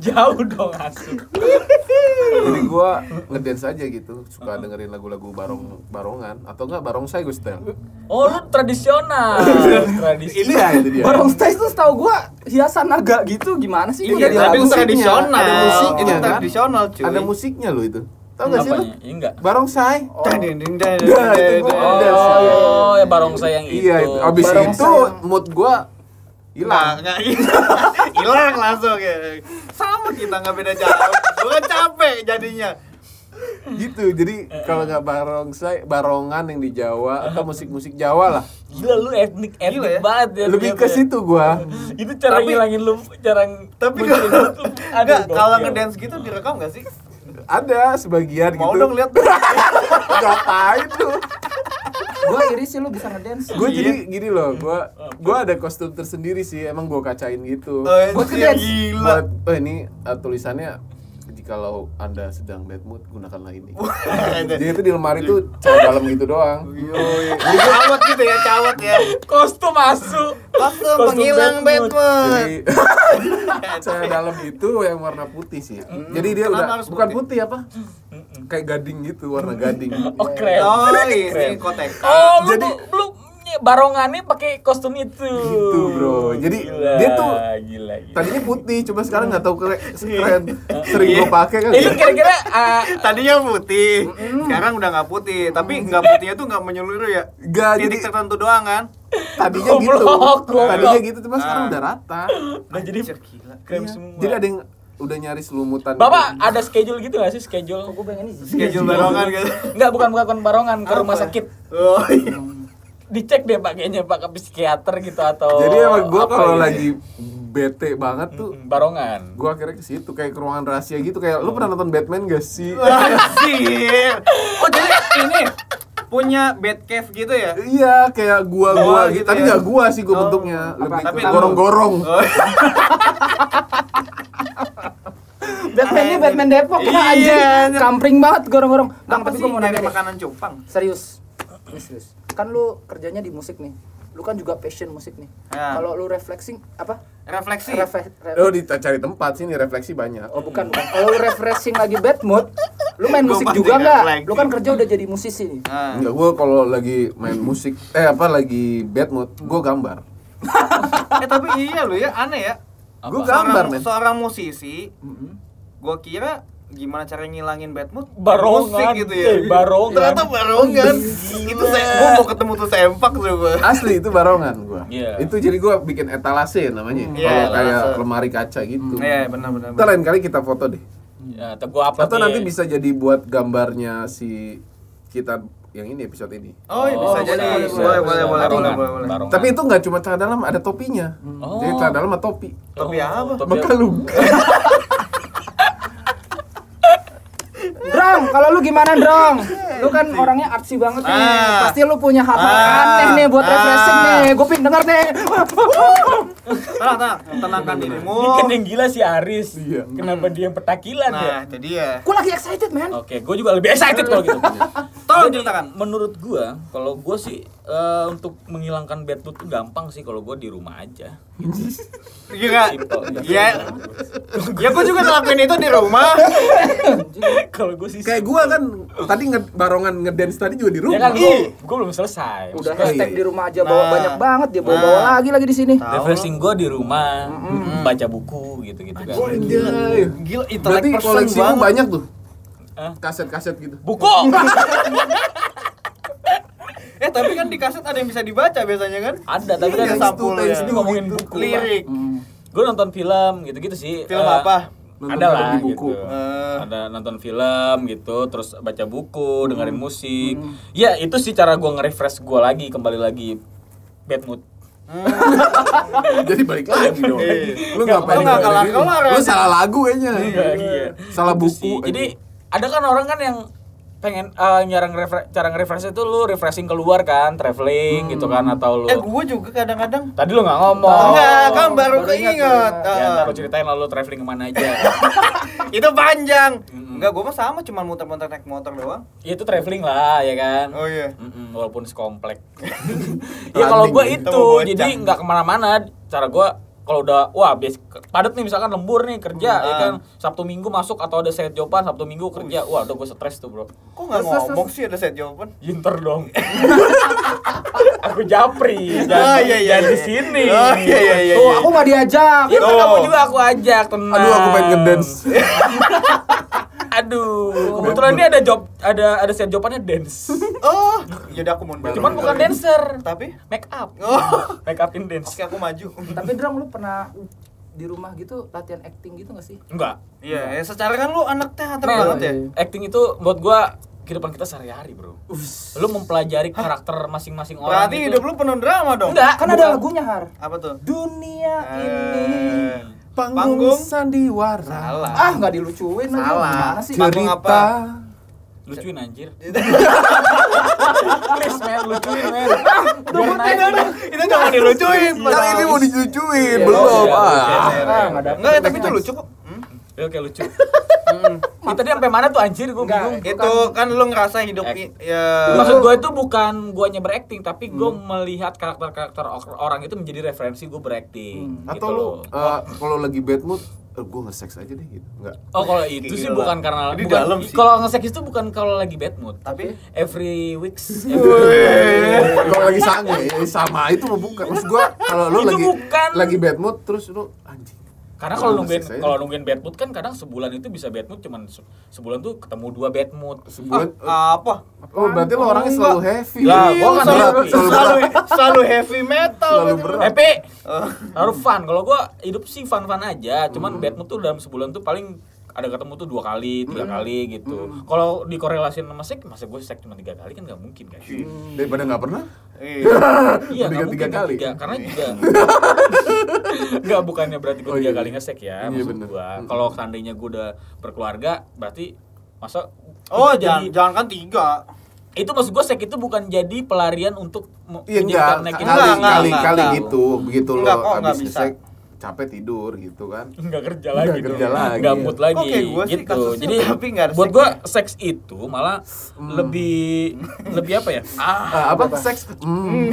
[0.00, 1.20] Jauh dong asik.
[2.30, 2.90] Jadi gue
[3.28, 7.58] ngedance aja gitu, suka dengerin lagu-lagu barong barongan atau enggak barongsai gue setel.
[8.06, 9.38] Oh, lu tradisional.
[10.00, 10.42] Tradisi.
[10.44, 11.04] Iya itu dia.
[11.04, 14.04] Barong Stage tuh setahu gua hiasan naga gitu gimana sih?
[14.04, 15.30] Iya, Jadi tapi lagu itu tradisional.
[15.32, 16.20] ada musiknya, Itu kan?
[16.32, 17.04] tradisional, cuy.
[17.04, 18.00] Ada musiknya lo itu.
[18.32, 18.74] Tahu gak sih lu?
[18.74, 18.96] Apanya?
[18.96, 19.32] Iya enggak.
[19.38, 19.98] Barongsai.
[20.00, 20.30] Itu
[21.06, 21.22] gua
[21.92, 22.10] udah.
[22.10, 23.84] Oh, ya barongsai yang itu.
[23.84, 24.18] Iya, itu.
[24.18, 25.74] abis Barongsai itu yang- mood gue
[26.52, 26.94] hilang.
[26.98, 27.64] nggak hilang.
[28.16, 29.14] Hilang langsung ya.
[29.80, 31.10] Sama kita nggak beda jauh.
[31.38, 32.70] Gue kan capek jadinya.
[33.70, 34.34] gitu jadi
[34.66, 39.78] kalau nggak barongsai barongan yang di Jawa atau musik-musik Jawa lah Gila lu etnik etnik
[39.78, 40.00] Gila ya.
[40.02, 40.46] banget ya.
[40.50, 41.62] lebih ke situ gua
[41.94, 46.84] Itu cara Tapi- ngilangin lu cara Tapi enggak kalau ngedance gitu direkam nggak sih?
[47.46, 49.10] ada sebagian Mau gitu dong lihat.
[50.20, 51.14] ngapain tuh
[52.22, 53.48] Gua iri sih lu bisa ngedance.
[53.50, 53.76] gue Iya.
[53.78, 58.26] jadi gini loh gua gua ada kostum tersendiri sih emang gua kacain gitu Oh, Buat
[58.26, 58.60] anjir, ngedance.
[58.60, 59.02] gila.
[59.02, 60.70] buat oh ini uh, tulisannya
[61.30, 63.70] jikalau anda sedang bad mood gunakanlah ini
[64.50, 66.66] jadi itu di lemari tuh cewek dalam gitu doang
[67.30, 68.96] Jadi cawat gitu ya, cawat ya.
[69.24, 70.32] kostum masuk.
[70.50, 71.94] Kostum penghilang bad mood.
[71.94, 72.34] Batman.
[72.34, 72.56] jadi
[73.86, 75.78] cewek dalam itu yang warna putih sih
[76.10, 77.16] jadi dia Kenapa udah bukan putih?
[77.16, 77.58] putih apa
[78.44, 80.60] kayak gading gitu warna gading Oh keren.
[80.60, 81.08] Oh, Keren.
[81.10, 81.90] ini kotek.
[82.00, 83.04] Oh, lu Jadi- tuh lu
[83.58, 85.26] barongannya pakai kostum itu.
[85.26, 86.32] Gitu, bro.
[86.32, 88.14] Jadi, Gila, dia tuh gila, gila.
[88.14, 90.42] tadinya putih cuma sekarang nggak tahu keren keren
[90.86, 94.06] sering gue pakai kan Ini kira-kira ah, Tadinya putih,
[94.40, 95.50] sekarang udah nggak putih.
[95.50, 97.22] Tapi nggak putihnya tuh nggak menyeluruh ya.
[97.36, 98.84] Nggak, Titik jadi- tertentu doang kan.
[99.10, 100.68] tadinya gitu Goblok, goblok.
[100.70, 101.68] tadinya gitu cuma sekarang Ah.
[101.68, 102.22] udah rata
[102.62, 103.54] udah jadi gila.
[103.66, 103.90] keren Iya.
[103.90, 104.14] semua.
[104.16, 104.58] jadi ada yang
[105.00, 107.80] udah nyaris lumputan Bapak ada schedule gitu gak sih schedule?
[107.82, 108.36] Kok gua pengen ini.
[108.38, 109.48] Schedule barongan gitu.
[109.72, 111.22] Enggak, bukan bukan barongan ke rumah Apa?
[111.24, 111.44] sakit.
[111.70, 112.36] Oh, iya.
[113.08, 116.62] Dicek deh pak kayaknya pak ke psikiater gitu atau jadi emang gue apa kalau gitu.
[116.62, 116.88] lagi
[117.50, 119.20] bete banget tuh Mm, barongan.
[119.34, 122.38] gue akhirnya ke situ kayak ke ruangan rahasia gitu kayak lu pernah nonton Batman gak
[122.40, 124.22] sih Anjir.
[124.56, 125.42] Oh, jadi ini
[126.06, 127.58] punya bed cave gitu ya?
[127.60, 129.46] iya kayak gua Oh, gua gitu gitu tapi ya?
[129.48, 130.20] nggak gua sih gua Oh.
[130.24, 130.82] bentuknya Apa?
[130.84, 131.94] lebih Tapi gorong-gorong
[135.80, 137.40] Oh, Batman ini Batman Depok ya Iya, anjing.
[137.66, 137.80] anjir.
[137.80, 138.88] Kampring banget gorong-gorong.
[139.04, 139.86] Bang, tapi gua mau nanya deh.
[139.86, 140.54] makanan cupang?
[140.64, 141.24] Serius.
[141.66, 142.06] Ini serius.
[142.28, 143.72] Kan lu kerjanya di musik nih.
[144.10, 145.30] Lu kan juga passion musik nih.
[145.50, 145.78] Ya.
[145.78, 146.98] Kalau lu refleksing apa?
[147.24, 147.78] Refleksi.
[148.36, 150.82] Oh dicari tempat sini refleksi banyak Oh bukan, bukan.
[150.84, 152.50] Kalau lu refreshing lagi bad mood,
[152.96, 154.26] lu main Gua musik juga nggak?
[154.26, 155.60] Lu kan kerja udah jadi musisi nih.
[155.64, 155.94] Nah.
[155.94, 159.98] Enggak, gue kalau lagi main musik, eh apa lagi bad mood, gue gambar.
[161.20, 162.54] Eh tapi iya lo ya, aneh ya.
[163.02, 163.80] Gue gambar, Seorang, men.
[163.80, 164.88] seorang musisi,
[165.80, 168.06] gua kira gimana cara ngilangin bad mood?
[168.14, 169.26] Barongan Musik gitu ya.
[169.34, 169.96] eh, barongan.
[169.96, 170.94] Ternyata barongan.
[171.42, 173.54] itu saya gua mau ketemu tuh sempak tuh gua.
[173.60, 174.82] Asli itu barongan gue.
[174.88, 175.10] Iya.
[175.18, 177.10] Itu jadi gue bikin etalase namanya.
[177.10, 177.98] Iya, kalau kayak etalase.
[177.98, 178.94] lemari kaca gitu.
[178.96, 179.68] Iya, benar benar.
[179.74, 180.82] Ntar lain kali kita foto deh.
[181.30, 184.62] Ya, atau gua upload Atau nanti bisa jadi buat gambarnya si
[185.08, 186.50] kita yang ini episode ini.
[186.66, 187.38] Oh, iya bisa Oh, jadi.
[187.40, 189.08] boleh, Boleh, bisa, boleh, boleh, boleh, Barongan, boleh, boleh.
[189.08, 189.32] barongan.
[189.32, 191.06] Tapi itu nggak cuma celana dalam, ada topinya.
[191.40, 191.58] Oh.
[191.58, 192.48] Jadi celana dalam sama topi.
[192.72, 193.32] Topi apa?
[193.36, 193.70] topi Maka
[197.90, 199.36] Drong, kalau lu gimana Drong?
[199.80, 201.12] Lu kan orangnya artsy banget nih.
[201.12, 201.66] Ah.
[201.66, 202.80] Pasti lu punya hal-hal Ah.
[202.96, 204.04] aneh nih buat refreshing Ah.
[204.04, 204.28] nih.
[204.32, 205.04] Gue pin denger nih.
[206.70, 208.12] Tenang, tenang, tenangkan dirimu.
[208.12, 209.48] Ini kan yang gila si Aris.
[209.56, 209.82] Iya.
[209.86, 211.20] Kenapa dia yang petakilan ya?
[211.22, 211.90] Nah, jadi ya.
[212.00, 212.90] Gue lagi excited, man.
[212.94, 214.36] Oke, gue juga lebih excited kalau gitu.
[215.12, 215.64] Tolong ceritakan.
[215.74, 220.36] Menurut gue, kalau gue sih eh, untuk menghilangkan bad mood tuh gampang sih kalau gue
[220.36, 221.18] di rumah aja.
[222.30, 222.78] Iya.
[223.26, 223.46] Iya.
[224.54, 226.14] Ya gua juga ngelakuin itu di rumah.
[227.50, 228.62] kalau gue sih kayak gue kan
[229.04, 231.00] tadi nge barongan ngedance tadi juga di Ya rumah.
[231.00, 232.54] kan gue gue belum selesai.
[232.54, 233.90] Udah hashtag iya, di rumah aja bawa Nah.
[233.90, 235.12] banyak banget dia bawa-bawa Nah.
[235.18, 235.74] lagi lagi di sini.
[235.74, 237.26] Refreshing gue di rumah,
[237.82, 239.10] baca buku gitu-gitu kan.
[239.10, 240.00] Anjay.
[240.22, 241.58] Gila, intelek Berarti banget.
[241.58, 242.02] banyak tuh.
[242.96, 243.76] Kaset-kaset gitu.
[243.78, 244.08] Buku.
[247.00, 249.14] Eh, tapi kan di kaset ada yang bisa dibaca biasanya kan?
[249.24, 250.52] Ada tapi kan sampul sampulnya.
[250.54, 251.32] ini ngomongin buku.
[251.32, 251.40] Pak.
[251.40, 251.84] Lirik.
[252.50, 254.68] gue nonton film gitu-gitu sih Film Eh, apa?
[254.98, 255.70] Nonton ada lah buku.
[255.88, 255.96] gitu.
[255.96, 256.56] Eh.
[256.60, 257.48] ada nonton film
[257.86, 259.80] gitu terus baca buku dengerin Hmm.
[259.80, 260.34] musik
[260.72, 263.40] ya itu sih cara gue nge-refresh gue lagi kembali lagi
[264.04, 264.44] bad mood
[266.26, 267.16] Jadi balik lagi dong.
[267.16, 267.54] Iya.
[267.72, 268.16] Lu Nggak, ngapain?
[268.18, 268.42] lu lagi?
[268.42, 269.22] kelar-kelar, Lu ya.
[269.22, 270.12] salah lagu kayaknya.
[270.18, 270.86] Iya.
[271.08, 271.72] Salah Itu buku.
[271.86, 272.04] jadi
[272.50, 273.36] ada kan orang kan yang
[274.00, 278.80] pengen eh, nyarang refre- cara nge-refresh itu lu refreshing keluar kan traveling gitu kan atau
[278.80, 282.72] lu Eh gue juga kadang-kadang tadi lu nggak ngomong Enggak, kan baru baru keinget.
[282.80, 284.66] baru ya ntar lu ceritain lalu traveling ke mana aja
[285.70, 286.64] itu panjang.
[286.72, 289.02] Enggak, gue mah sama cuma muter-muter naik motor doang.
[289.20, 291.12] ya itu traveling lah ya kan Oh iya.
[291.14, 292.40] Mm-mm, walaupun sekomplek.
[293.52, 294.24] ya kalau gue Landing.
[294.24, 295.84] itu, jadi nggak ke mana-mana.
[296.08, 296.46] Cara gue
[296.82, 297.76] kalau udah wah bias
[298.08, 299.78] padat nih misalkan lembur nih kerja ya Ah.
[299.78, 303.36] kan Sabtu Minggu masuk atau ada set joban Sabtu Minggu kerja wah udah gue stres
[303.36, 305.54] tuh bro Kok nggak ngomong sih ada set jawaban?
[305.64, 306.32] Yinter dong
[308.06, 309.90] aku japri Oh, jangan, iya, iya, jangan iya.
[309.90, 311.34] di sini Oh, iya, iya, iya.
[311.36, 312.44] Tuh, aku nggak diajak.
[312.48, 312.78] Ya kan Tuh.
[312.80, 315.10] kamu juga aku ajak tenang Aduh, aku pengen ngedance.
[316.92, 320.34] Aduh, kebetulan ini ada job ada ada set jobannya dance.
[320.60, 321.92] Oh, jadi aku mundur.
[321.92, 323.94] Cuman bukan dancer, Tapi make up.
[323.96, 325.30] Oh, Make up in dance.
[325.30, 325.86] oke aku maju.
[326.10, 327.08] Tapi Drang lu pernah
[327.70, 329.56] di rumah gitu latihan acting gitu gak sih?
[329.66, 330.02] Enggak.
[330.20, 332.32] Iya, ya secara kan lu anak teater Men, banget ya.
[332.58, 335.14] acting itu buat gua kehidupan kita sehari-hari, Bro.
[335.78, 338.04] Lu mempelajari karakter masing-masing orang Berarti itu.
[338.10, 339.14] hidup lu penuh drama dong.
[339.14, 339.56] Enggak, Kan bukan.
[339.56, 340.24] ada lagunya Har.
[340.36, 340.74] Apa tuh?
[340.82, 342.26] Dunia Eh, ini.
[343.10, 344.62] Panggung sandiwara.
[344.64, 345.12] Salah.
[345.12, 346.08] Ah, nggak dilucuin.
[346.08, 346.50] Salah.
[346.52, 346.94] Gimana sih?
[346.94, 347.40] Panggung Cerita.
[347.42, 347.60] apa?
[348.64, 349.28] Lucuin anjir.
[351.30, 352.48] Please, men, lucuin, men.
[353.02, 353.58] Biar naik.
[354.06, 355.14] Itu jangan dilucuin.
[355.18, 356.86] Kan ini mau dicucuin, Iya, belum.
[357.04, 357.66] iya, Ah.
[357.68, 357.82] iya.
[357.82, 358.06] Ah.
[358.30, 359.26] Enggak, tapi itu lucu kok.
[359.96, 359.98] Hmm.
[359.98, 360.42] Ya, Oke, lucu.
[361.60, 363.34] Ini tadi sampai mana tuh anjir gua Enggak, bingung.
[363.34, 367.90] Itu kan lu ngerasa hidup i- ya Maksud gue itu bukan guanya berakting, tapi gue
[367.90, 371.66] melihat karakter-karakter or- orang itu menjadi referensi gue berakting.
[371.66, 372.14] Atau gitu lu loh.
[372.24, 373.58] eh, kalau lagi bad mood,
[373.90, 375.08] eh, gue nge-sex aja deh gitu.
[375.18, 375.36] Enggak.
[375.50, 377.52] Oh kalau itu sih bukan karena Ini bukan dalam sih.
[377.52, 379.36] kalau nge-sex itu bukan kalau lagi bad mood.
[379.42, 381.10] Tapi Every weeks.
[382.46, 384.46] Kalau lagi sange, sama itu mau bukan.
[384.46, 386.08] Maksud gua kalau lu Itu lagi bukan.
[386.14, 387.78] lagi bad mood terus lu anjing.
[388.20, 391.48] Karena kalau nungguin kalau nungguin bad mood kan kadang sebulan itu bisa bad mood cuman
[391.48, 393.40] se- sebulan tuh ketemu dua bad mood.
[393.48, 394.60] Sebulan ah, apa?
[394.92, 396.40] Oh, berarti lu orangnya selalu heavy.
[396.44, 397.48] Lah, gua kan selalu, heavy.
[397.48, 399.56] selalu, selalu heavy metal.
[399.64, 400.00] Selalu berat.
[400.04, 400.30] Happy.
[400.68, 400.88] Oh.
[401.16, 401.60] Harus fun.
[401.64, 403.48] Kalau gua hidup sih fun-fun aja.
[403.48, 405.16] Cuman bad mood tuh dalam sebulan tuh paling
[405.60, 407.56] ada ketemu tuh dua kali, tiga kali gitu.
[407.82, 411.00] Kalau dikorelasin sama seks, masa gue seks cuma tiga kali kan nggak mungkin kan?
[411.54, 412.22] Daripada nggak pernah.
[412.60, 412.92] Iya.
[413.48, 414.32] Iya, nggak tiga mungkin kali.
[414.34, 415.06] tiga, karena juga
[416.78, 417.96] nggak bukannya berarti gue Oh, tiga iya.
[417.96, 419.26] kali ngesek ya, Iya, maksud gue.
[419.34, 419.46] Mm.
[419.46, 421.96] Kalau seandainya gue udah berkeluarga, berarti
[422.36, 422.68] masa
[423.08, 424.46] Oh, jangan jadi jangan kan tiga.
[425.10, 427.50] itu maksud gue seks itu bukan jadi pelarian untuk
[427.84, 429.70] Iya enggak, naikin kali kali kali enggak.
[429.76, 431.38] gitu, begitu lo Enggak kok, enggak habis bisa.
[431.40, 431.52] ngesek
[432.00, 433.28] capek tidur gitu kan.
[433.30, 434.56] nggak kerja Nggak lagi kerja dong.
[434.56, 434.78] lagi.
[434.80, 437.60] nggak mood lagi gua sih gitu jadi tapi nggak buat gue ya?
[437.62, 438.80] seks itu malah
[439.20, 440.16] lebih
[440.50, 442.24] lebih apa ya ah Ah, apa seks?
[442.40, 442.88] Hmm.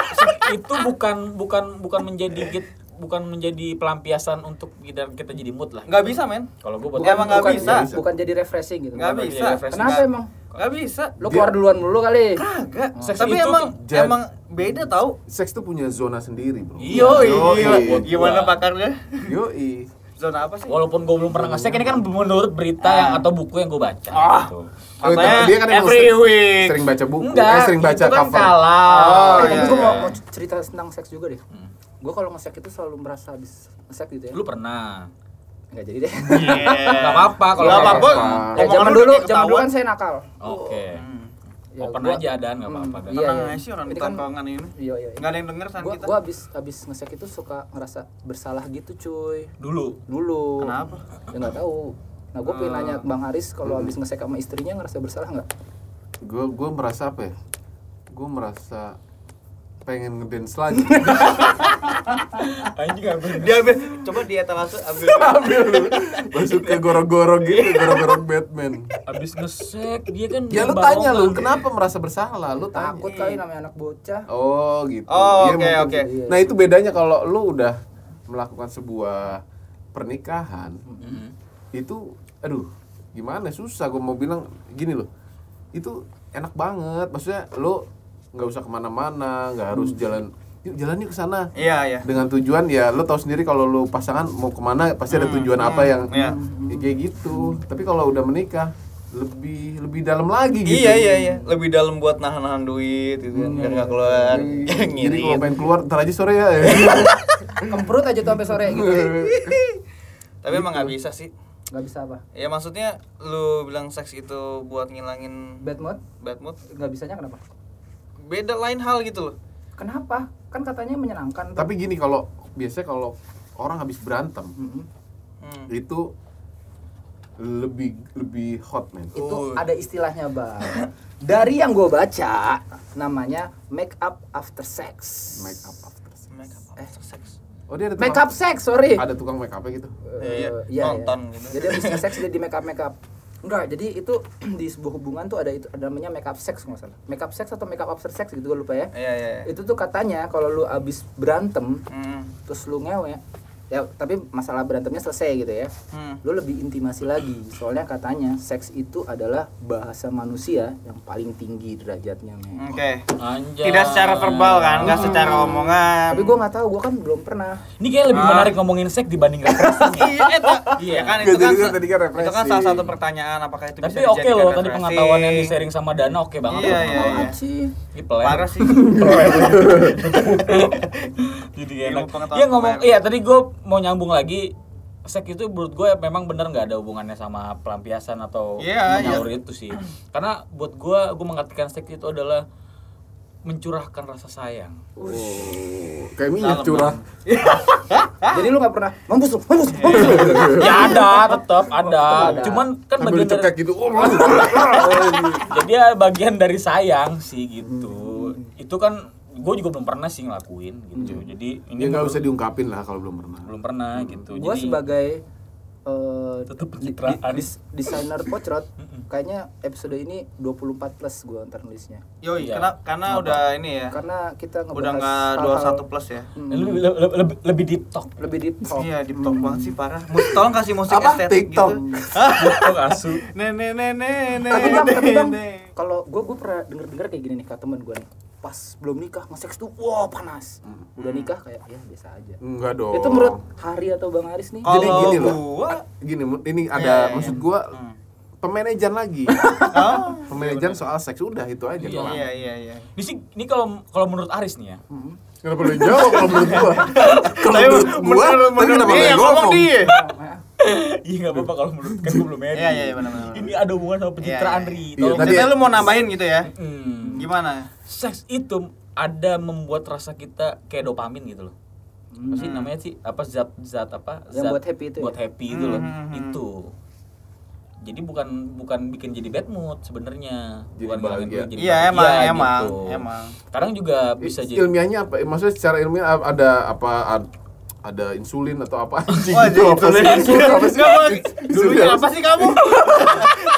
[0.54, 5.82] itu bukan bukan bukan menjadi git- bukan menjadi pelampiasan untuk kita kita jadi mood lah
[5.82, 6.46] Nggak bisa, men.
[6.56, 7.74] kalau gue buat Emang nggak bukan, bisa.
[7.90, 8.94] Bukan jadi refreshing gitu.
[8.94, 9.26] Nggak bisa.
[9.32, 9.74] jadi refreshing.
[9.74, 10.24] Kenapa Nggak- emang?
[10.52, 11.04] Nggak bisa.
[11.16, 12.34] Lu keluar duluan dulu kali.
[12.34, 12.90] Kagak.
[13.00, 15.16] Seks Tapi itu emang jad- emang beda tau.
[15.24, 16.76] Seks tuh punya zona sendiri, Bro.
[16.76, 17.56] Iya, Yoi, Yoi.
[17.58, 17.98] gila.
[18.02, 18.90] Gimana pakarnya?
[19.26, 19.88] Yoi.
[20.14, 20.70] Zona apa sih?
[20.70, 22.94] walaupun gue belum pernah ngesek ini kan menurut berita Ah.
[22.94, 24.46] yang atau buku yang gue baca Ah.
[24.46, 24.70] gitu.
[25.02, 26.66] Oh, Katanya dia kan every sering- week.
[26.70, 28.38] Sering baca buku, enggak eh, sering baca itu kan cover.
[28.38, 29.82] salah Oh, Eh, iya, tapi gue iya.
[29.82, 31.42] mau, mau cerita tentang seks juga deh.
[31.98, 34.32] Gue kalau nge-seks itu selalu merasa habis nge-seks gitu ya.
[34.32, 35.10] lu pernah
[35.72, 36.12] Enggak jadi deh.
[36.12, 36.54] Iya.
[36.92, 38.10] Nggak apa-apa kalau Nggak nggak apa-apa.
[38.52, 40.14] Ya, zaman lu dulu, zaman dulu kan saya nakal.
[40.38, 41.20] oke Hmm.
[41.72, 43.10] Ya, open gua- aja dan nggak apa-apa Dan.
[43.10, 43.56] Iya, Tenang iya.
[43.56, 44.12] sih orang Ini di kan-
[44.44, 44.66] ini.
[44.76, 45.10] Iya, iya.
[45.14, 46.04] Nggak ada yang denger san Gua kita.
[46.04, 49.48] gua habis habis nge-seks itu suka ngerasa bersalah gitu, cuy.
[49.56, 50.60] dulu Dulu.
[50.60, 50.96] Kenapa?
[51.26, 51.96] Ya nggak tahu.
[52.32, 55.48] Nah, gue pengen nanya ke Bang Aris kalau habis nge-seks sama istrinya ngerasa bersalah nggak?
[56.22, 57.34] Gue gue merasa apa ya?
[58.10, 59.00] Gue merasa
[59.82, 60.82] pengen ngedance lagi.
[62.78, 63.38] anjing bener.
[63.42, 65.06] Dia ambil, coba di etalase ambil.
[65.32, 65.82] Ambil lu.
[66.32, 68.86] Masuk ke goro-goro gitu, goro-goro Batman.
[69.04, 72.54] abis ngesek dia kan Ya lu tanya lu, kenapa merasa bersalah?
[72.54, 72.94] Lu tanya.
[72.94, 74.22] Takut kali namanya anak bocah.
[74.26, 75.06] Oh gitu.
[75.06, 76.00] Oh, Iya, oke, oke.
[76.00, 76.26] sih.
[76.26, 77.82] Nah itu bedanya kalau lu udah
[78.26, 79.44] melakukan sebuah
[79.92, 81.36] pernikahan, Mm-mm.
[81.70, 82.64] itu, aduh,
[83.12, 83.52] gimana?
[83.52, 85.08] Susah gue mau bilang gini loh.
[85.70, 87.12] Itu enak banget.
[87.12, 87.84] Maksudnya lu
[88.32, 90.32] nggak usah ke mana-mana, nggak harus jalan.
[90.62, 91.50] Yuk jalan yuk ke sana.
[91.52, 92.00] Iya, iya.
[92.00, 95.36] Dengan tujuan ya lu tahu sendiri kalau lu pasangan mau ke mana pasti ada Hmm,
[95.36, 96.30] tujuan hmm, apa yang iya.
[96.66, 97.58] ya kayak gitu.
[97.62, 98.70] Tapi kalau udah menikah
[99.12, 100.72] lebih lebih dalam lagi gitu.
[100.72, 101.34] Iya, iya, iya.
[101.42, 104.36] Lebih dalam buat nahan-nahan duit gitu kan, biar nggak keluar.
[104.70, 105.20] Jadi Ngirit.
[105.20, 106.48] kalau pengen keluar ntar aja sore ya.
[107.62, 108.90] kemprut aja tuh sampai sore gitu
[110.42, 111.30] Tapi emang nggak bisa sih.
[111.70, 116.56] nggak bisa apa Ya maksudnya lu bilang seks itu buat ngilangin bad mood bad mood,
[116.70, 117.38] nggak bisanya kenapa
[118.22, 119.36] beda lain hal gitu loh.
[119.72, 121.58] kenapa kan katanya menyenangkan tuh.
[121.58, 123.16] Tapi gini kalau biasanya kalau
[123.56, 124.84] orang habis berantem Mm-mm.
[125.40, 125.66] Hmm.
[125.68, 126.12] itu
[127.36, 129.08] lebih lebih hot man.
[129.08, 129.56] itu Oh.
[129.56, 130.60] ada istilahnya bang
[131.18, 132.60] dari yang gue baca
[132.92, 134.96] namanya make up after sex
[135.40, 136.28] Make up after sex.
[136.30, 137.22] Make up after sex.
[137.66, 139.88] Oh dia ada make tukang, up sex sorry ada tukang make up gitu.
[140.20, 141.32] Eh, Iya, iya, nonton iya.
[141.32, 141.46] gitu.
[141.50, 142.94] Jadi habis seks dia di make up make up.
[143.42, 144.14] Enggak, jadi itu
[144.60, 146.98] di sebuah hubungan tuh ada itu ada namanya make up sex nggak salah.
[147.06, 148.86] Make up sex atau make up after sex gitu gue lupa ya.
[148.94, 149.28] Iya iya.
[149.42, 149.42] iya.
[149.50, 152.22] Itu tuh katanya kalau lu abis berantem Hmm.
[152.46, 153.18] terus lu ngewe
[153.72, 155.68] ya tapi masalah berantemnya selesai gitu ya.
[155.96, 156.20] Hmm.
[156.20, 157.40] Lu lebih intimasi lagi.
[157.56, 162.36] Soalnya katanya seks itu adalah bahasa manusia yang paling tinggi derajatnya.
[162.68, 163.00] Oke.
[163.16, 163.72] Anjay.
[163.72, 166.12] Tidak secara verbal kan, nggak secara omongan.
[166.12, 167.56] Tapi gua nggak tahu, gua kan belum pernah.
[167.80, 168.28] Ini kayak lebih Ah.
[168.36, 170.04] menarik ngomongin seks dibanding referensi.
[170.12, 170.52] iya itu.
[170.84, 170.92] Iya.
[170.92, 171.56] Ya kan itu kan.
[171.56, 174.68] jadi tadi Itu kan salah satu pertanyaan apakah itu Tapi bisa oke dijadikan loh tadi
[174.68, 176.60] pengetahuan yang di sharing sama Dana oke banget.
[176.68, 177.02] Iya, iya,
[177.40, 178.04] iya.
[178.04, 178.60] Parah sih.
[181.56, 182.04] Jadi enak.
[182.36, 184.54] Iya ngomong, iya tadi gue mau nyambung lagi.
[185.02, 189.50] Seks itu menurut gue memang bener nggak ada hubungannya sama pelampiasan atau Iya, menyaur itu
[189.50, 189.74] sih.
[190.14, 192.46] Karena buat gue, gue mengartikan seks itu adalah
[193.42, 194.78] mencurahkan rasa sayang.
[194.94, 195.10] Oh,
[196.14, 196.94] kayak minyak Dalam curah.
[198.38, 199.98] Jadi lu nggak pernah mampus lu, mampus, mampus.
[199.98, 200.14] lu.
[200.66, 202.06] ya ada, tetap ada.
[202.30, 202.42] Ada.
[202.46, 203.72] Cuman kan Sambil bagian dari, gitu.
[203.74, 203.90] Oh,
[205.58, 208.30] jadi ya bagian dari sayang sih gitu.
[208.54, 211.16] Itu kan gue juga belum pernah sih ngelakuin gitu.
[211.24, 213.40] Jadi ini ya nggak usah diungkapin lah kalau belum pernah.
[213.42, 214.36] belum pernah gitu.
[214.36, 215.06] Gua Jadi- sebagai
[215.82, 217.18] eh, Tetep di- pencitraan.
[217.18, 218.62] di- dis- desainer pocrot
[219.04, 222.54] kayaknya episode ini 24 plus gua ntar nulisnya Yoi, Iya.
[222.54, 223.20] karena karena Kenapa?
[223.20, 223.88] udah ini ya.
[223.90, 226.22] karena kita ngebahas Udah nggak hal-hal- 21 plus ya.
[226.30, 228.06] Hmm, lebih, lebih, lebih, lebih deep talk.
[228.16, 230.02] lebih deep talk Iya, di top banget sih parah.
[230.06, 231.10] Mus tolong kasih musik Apa?
[231.12, 231.68] estetik TikTok?
[231.68, 231.82] gitu.
[232.42, 233.12] deep talk asu.
[233.32, 233.92] Nenek nenek
[234.38, 234.52] nenek.
[234.78, 235.42] tapi
[235.72, 238.08] kalau gua gua pernah denger denger kayak gini nih kata temen gua nih
[238.42, 240.58] pas belum nikah nge-seks tuh wah panas
[240.94, 242.92] udah nikah kayak ya biasa aja Enggak dong.
[242.92, 245.34] itu menurut Hari atau Bang Aris nih Jadi Kalau gini loh.
[245.56, 247.14] gua Gini, ini Iya, ada iya, iya.
[247.14, 247.94] maksud gua Hmm.
[248.36, 249.24] pemanajan lagi.
[249.78, 252.02] Oh, pemanajan soal seks udah itu aja Iya.
[252.10, 252.76] Iya iya iya.
[252.92, 254.78] Ini sih ini kalau kalau menurut Aris nih ya.
[254.84, 255.14] Hmm.
[255.38, 256.74] Kenapa lu jawab kalau menurut gua?
[257.42, 259.50] Kalau menurut gua, menurut tapi menurut kenapa dia ngomong?
[259.52, 259.80] dia.
[261.02, 262.62] Iya nggak apa-apa kalau menurut kan gue belum married.
[262.62, 263.34] Iya, iya, benar-benar.
[263.34, 264.86] Ini ada hubungan sama pencitraan Iya, Ri.
[264.92, 265.10] iya.
[265.12, 266.42] Tadi- Jadi lu mau nambahin gitu ya?
[267.12, 267.20] Hmm.
[267.20, 267.52] Gimana?
[267.82, 268.56] Seks itu
[268.92, 271.56] ada membuat rasa kita kayak dopamin gitu loh.
[272.12, 272.96] Apa sih namanya sih?
[273.00, 274.24] Apa zat-zat apa?
[274.28, 275.04] Yang Zat buat happy itu ya?
[275.04, 275.80] Buat happy itu loh.
[275.80, 276.18] Hmm, hmm, hmm.
[276.18, 276.48] Itu.
[277.82, 280.62] Jadi bukan bukan bikin jadi bad mood sebenarnya.
[280.72, 281.42] Jadi Bukan bahagia.
[281.46, 282.76] jadi Iya emang bahagia emang gitu.
[282.94, 283.22] emang.
[283.50, 285.18] Kadang juga bisa jadi ilmiahnya apa?
[285.20, 286.90] Maksudnya secara ilmiah ada apa?
[287.12, 287.40] ad-
[287.82, 290.04] ada insulin atau apa anjing Wah, itu apa sih?
[290.06, 290.48] insulin.
[290.54, 291.18] Apa sih?
[291.50, 292.46] Dulunya apa sih kamu?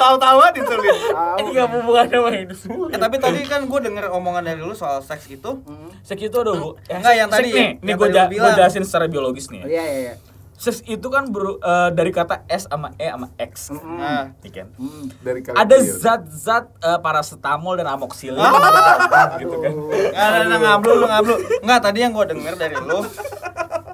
[0.05, 0.99] Tahu-tahu aja ditulis.
[1.35, 2.85] Ini nggak hubungan sama hidup semua.
[2.87, 5.51] Eh, tapi tadi kan gue denger omongan dari lu soal seks itu.
[5.59, 5.89] Hmm.
[5.99, 6.77] Seks itu ada hubungan.
[6.87, 8.53] Enggak, yang tadi- nih, yang nih gue bilang.
[8.53, 9.59] jelasin secara biologis nih.
[9.59, 9.67] ya.
[9.67, 10.15] iya iya iya
[10.55, 13.53] Seks itu kan beru- eh, dari kata S sama E sama X.
[13.71, 13.97] Mm-mm.
[13.97, 14.67] Nah, Iya kan?
[14.73, 15.03] Hmm.
[15.19, 15.99] Dari Ada karakter.
[15.99, 19.35] zat-zat eh, paracetamol dan amoxicillin Ah.
[19.35, 19.71] gitu kan.
[19.75, 21.35] Nggak, nggak, nggak, ngablu lu ngablu.
[21.59, 22.99] Enggak, tadi yang gue denger dari lu.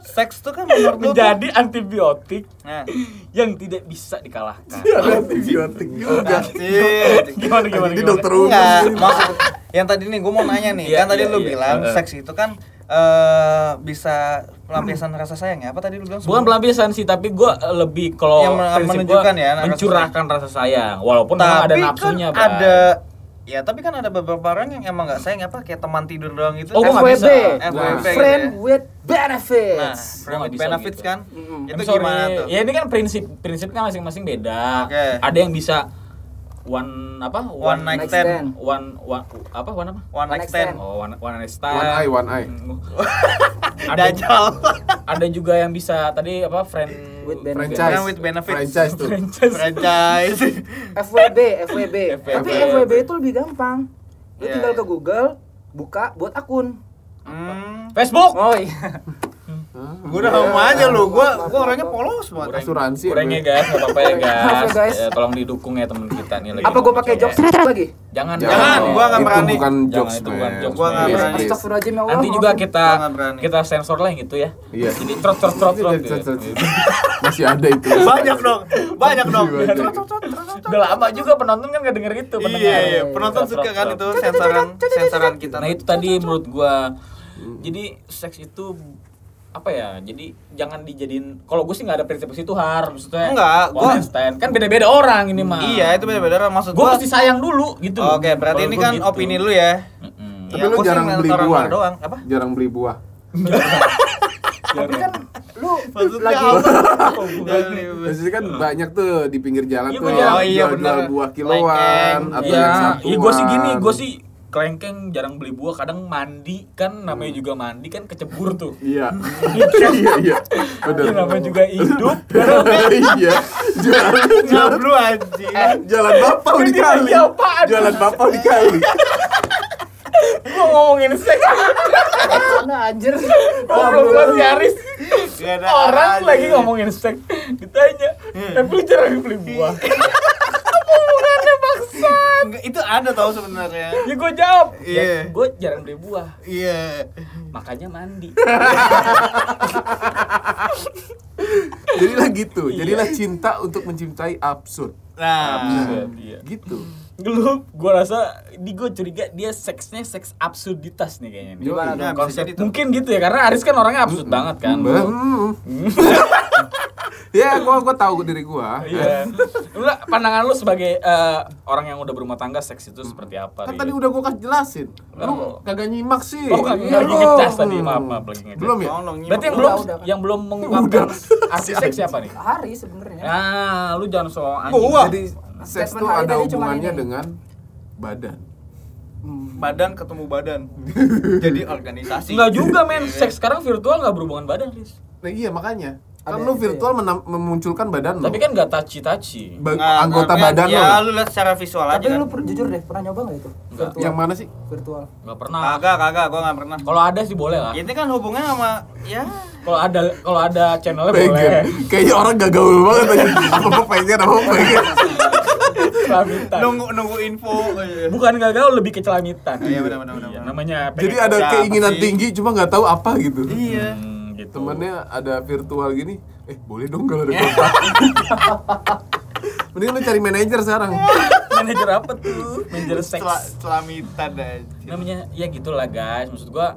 [0.03, 2.83] Seks tuh kan menurut lu tuh- Menjadi antibiotik Nah,
[3.31, 4.65] yang tidak bisa dikalahkan.
[4.71, 6.41] Ada antibiotik juga.
[6.41, 7.23] Anjir.
[7.33, 8.09] Gimana gimana Ini gimana?
[8.11, 8.47] dokter umum.
[8.47, 9.35] Enggak, maksud
[9.71, 11.47] yang tadi nih gue mau nanya nih, Iya, kan tadi iya, lu iya.
[11.47, 14.15] bilang seks itu kan eh bisa
[14.65, 15.71] pelampiasan rasa sayang ya?
[15.71, 16.19] Apa tadi lu bilang?
[16.19, 21.35] Bukan pelampiasan sih, tapi gue lebih kalau Yang menunjukkan ya, rasa mencurahkan rasa sayang, walaupun
[21.35, 22.75] memang ada Tapi nafsunya, kan ada
[23.41, 26.55] ya tapi kan ada beberapa orang yang emang nggak sayang apa kayak teman tidur doang
[26.61, 26.77] gitu.
[26.77, 27.29] Oh, FWB bisa.
[27.73, 28.59] FWB gitu friend ya.
[28.61, 31.07] with Nah, benefits friend nggak with benefits gitu.
[31.09, 31.19] kan?
[31.33, 31.61] Mm-mm.
[31.67, 31.99] Itu I'm sorry.
[31.99, 32.45] gimana tuh?
[32.47, 34.63] Ya ini kan prinsip prinsipnya masing-masing beda.
[34.85, 35.05] Oke.
[35.19, 35.89] Ada yang bisa
[36.63, 37.41] one apa?
[37.47, 38.27] One night Night stand.
[38.27, 38.47] stand.
[38.55, 39.69] One, one apa?
[39.71, 40.01] One apa?
[40.09, 40.75] One night One night stand.
[40.77, 41.77] Oh, one, one night stand.
[41.77, 42.45] One eye, one eye.
[42.45, 42.77] Hmm.
[43.91, 44.43] ada, Dajjal.
[45.09, 46.61] ada juga yang bisa tadi apa?
[46.63, 47.77] Friend With benefits.
[47.77, 47.91] Franchise.
[47.93, 48.55] Friend with benefits.
[48.57, 49.07] Franchise tuh.
[49.09, 49.53] franchise.
[49.53, 50.39] Franchise.
[51.05, 51.95] FWB, FWB.
[52.17, 52.35] FWB.
[52.41, 53.77] Tapi FWB itu lebih gampang.
[54.37, 54.79] Lu Iya, tinggal iya.
[54.81, 55.27] ke Google,
[55.69, 56.81] buka buat akun.
[57.21, 57.93] Hmm.
[57.93, 58.33] Facebook.
[58.33, 59.01] Oh iya.
[59.81, 62.61] Gue udah ngomong aja lu, gua gua orangnya polos banget.
[62.61, 63.07] Asuransi.
[63.09, 63.47] Kurangnya apa?
[63.49, 64.37] guys, nggak apa-apa ya guys.
[64.37, 64.97] Ya, guys.
[64.97, 66.65] Ya, tolong didukung ya teman kita nih lagi.
[66.69, 67.85] Apa gua ngomong pakai jokes lagi?
[68.11, 69.51] Jangan, Jangan, gua nggak Itu berani.
[69.55, 71.35] bukan Jangan, jokes, itu bukan jokes, Gua nggak berani.
[71.41, 72.13] Astagfirullahaladzim ya Allah.
[72.13, 72.85] Nanti juga kita
[73.41, 74.49] kita sensor lah yang gitu ya.
[74.69, 74.89] Iya.
[74.93, 76.39] Jadi trot trot trot trot.
[77.21, 77.87] Masih ada itu.
[77.89, 78.61] Banyak dong.
[78.97, 79.47] Banyak dong.
[79.49, 79.75] Banyak.
[80.61, 82.69] Udah lama juga penonton kan nggak denger itu pendengar.
[82.69, 83.01] Iya, iya.
[83.09, 85.55] Penonton suka kan itu sensoran sensoran kita.
[85.57, 86.93] Nah itu tadi menurut gua
[87.65, 88.77] jadi seks itu
[89.51, 93.65] apa ya jadi jangan dijadiin kalau gue sih nggak ada prinsip itu har maksudnya Enggak,
[93.73, 94.35] night stand.
[94.37, 98.31] kan beda-beda orang ini mah Iya, itu beda-beda maksud gue mesti sayang dulu gitu Oke,
[98.33, 99.05] berarti Kalau ini kan gitu.
[99.05, 99.83] opini lu ya.
[99.99, 100.47] Mm-mm.
[100.47, 101.63] Tapi Iya, lu jarang beli orang buah.
[101.67, 101.93] doang.
[101.97, 102.17] Apa?
[102.25, 102.95] Jarang beli buah.
[104.71, 105.11] Tapi kan
[105.53, 106.71] lu Maksudnya lagi apa?
[108.03, 110.07] Maksudnya kan banyak tuh di pinggir jalan Iya, tuh.
[110.07, 110.95] Oh, iya, bener.
[111.07, 112.23] buah kiloan Lengkeng.
[112.33, 113.03] atau Iya, yang satuan.
[113.03, 114.11] iya gue sih gini, gue sih
[114.51, 118.75] kelengkeng jarang beli buah, kadang mandi kan namanya juga mandi kan kecebur tuh.
[118.91, 119.07] Iya.
[119.55, 120.37] iya iya.
[120.83, 121.03] Bener.
[121.07, 122.17] Iya namanya juga hidup.
[123.15, 123.33] iya.
[123.79, 125.55] Jalan jalan Ngablu anjing.
[125.87, 127.11] jalan bapau di kali.
[127.71, 128.79] Jalan bapau di kali.
[130.41, 131.41] gue ngomongin seks,
[132.61, 133.15] mana anjir.
[133.65, 134.75] goblok banget si Aris.
[135.41, 137.17] Gak ada Orang lagi ngomongin seks,
[137.57, 138.09] ditanya,
[138.53, 139.73] tapi lu jarang beli buah.
[140.91, 142.43] Hubungannya bangsat.
[142.43, 143.89] Enggak, itu ada tau sebenarnya.
[144.01, 145.01] Ya gue jawab, Iya.
[145.01, 147.07] ya, gue jarang beli buah, Iya.
[147.49, 148.29] makanya mandi.
[151.91, 152.63] Jadilah gitu.
[152.69, 154.93] Jadilah cinta untuk mencintai absurd.
[155.15, 156.39] Nah, Iya.
[156.41, 156.77] Gitu.
[157.21, 158.17] Lu, gue rasa
[158.51, 161.65] di gue curiga dia seksnya seks absurditas nih kayaknya nih.
[161.67, 162.33] Gimana Nah, dong?
[162.33, 162.57] tuh.
[162.59, 164.81] Mungkin gitu ya, karena Aris kan orangnya absurd banget kan.
[167.31, 167.39] Hmm.
[167.39, 168.83] ya, gua gua tahu diri gua.
[168.83, 169.23] Iya.
[169.71, 173.63] Lu lah, pandangan lu sebagai eh, orang yang udah berumah tangga seks itu seperti apa?
[173.63, 174.87] Kan tadi udah gua kasih jelasin.
[175.15, 175.53] Lu Oh.
[175.63, 176.51] kagak nyimak sih.
[176.51, 178.59] Oh, kagak Iya ngecas tadi, maaf, maaf, lagi ngecas.
[178.59, 178.89] Belum ya?
[179.31, 179.75] Berarti yang nyimak.
[179.79, 181.07] belum yang belum mengungkapkan
[181.49, 182.31] arti seks siapa nih?
[182.31, 183.23] Hari sebenarnya.
[183.23, 184.83] Nah, lu jangan soal anjing.
[184.83, 185.01] Gua.
[185.07, 185.23] Jadi
[185.63, 187.25] seks tuh hari ada hubungannya dengan
[187.95, 188.37] badan.
[189.55, 190.61] badan ketemu badan.
[191.45, 192.33] Jadi organisasi.
[192.33, 194.97] Enggak juga men, seks sekarang virtual nggak berhubungan badan, Riz.
[195.21, 196.01] Nah iya makanya.
[196.21, 198.23] Kan Ada lu virtual menam- memunculkan badan lu.
[198.23, 199.57] Tapi kan nggak touchy-touchy.
[199.57, 201.09] Ba- Nah, anggota tapi badan ya, lu.
[201.09, 202.15] lu lihat secara visual aja Tapi kan.
[202.15, 203.49] lu per- jujur deh, pernah nyoba nggak itu?
[203.49, 203.73] Nggak.
[203.89, 204.03] Virtual.
[204.05, 204.47] Yang mana sih?
[204.69, 205.03] Virtual.
[205.19, 205.59] Nggak pernah.
[205.73, 206.77] Kagak, kagak, gua nggak pernah.
[206.79, 207.73] Kalau ada sih boleh lah.
[207.73, 209.23] Ini kan hubungannya sama ya
[209.61, 211.25] Kalau ada kalau ada channelnya boleh.
[211.27, 211.63] Pengen.
[211.89, 213.25] Kayaknya orang gak gaul banget aja.
[213.51, 214.83] Apa pengen, apa pengen.
[216.01, 216.59] Celamitan.
[216.59, 218.05] nunggu nunggu info aja.
[218.07, 219.57] Bukan nggak gaul lebih ke celamitan.
[219.59, 220.47] Iya, benar, benar, benar, Iya, benar.
[220.47, 221.99] namanya Jadi ada Siapa keinginan sih?
[221.99, 223.41] tinggi cuma nggak tahu apa gitu.
[223.47, 223.89] Iya.
[223.95, 224.10] Hmm,
[224.41, 224.53] gitu.
[224.57, 226.17] Temennya ada virtual gini.
[226.49, 227.71] Eh boleh dong kalau ada kontak.
[229.73, 230.91] Mending lu cari manajer sekarang.
[231.57, 232.65] manajer apa tuh?
[232.69, 233.55] Manajer seks.
[233.57, 234.61] Celamitan aja.
[234.85, 236.75] namanya ya gitulah guys maksud gua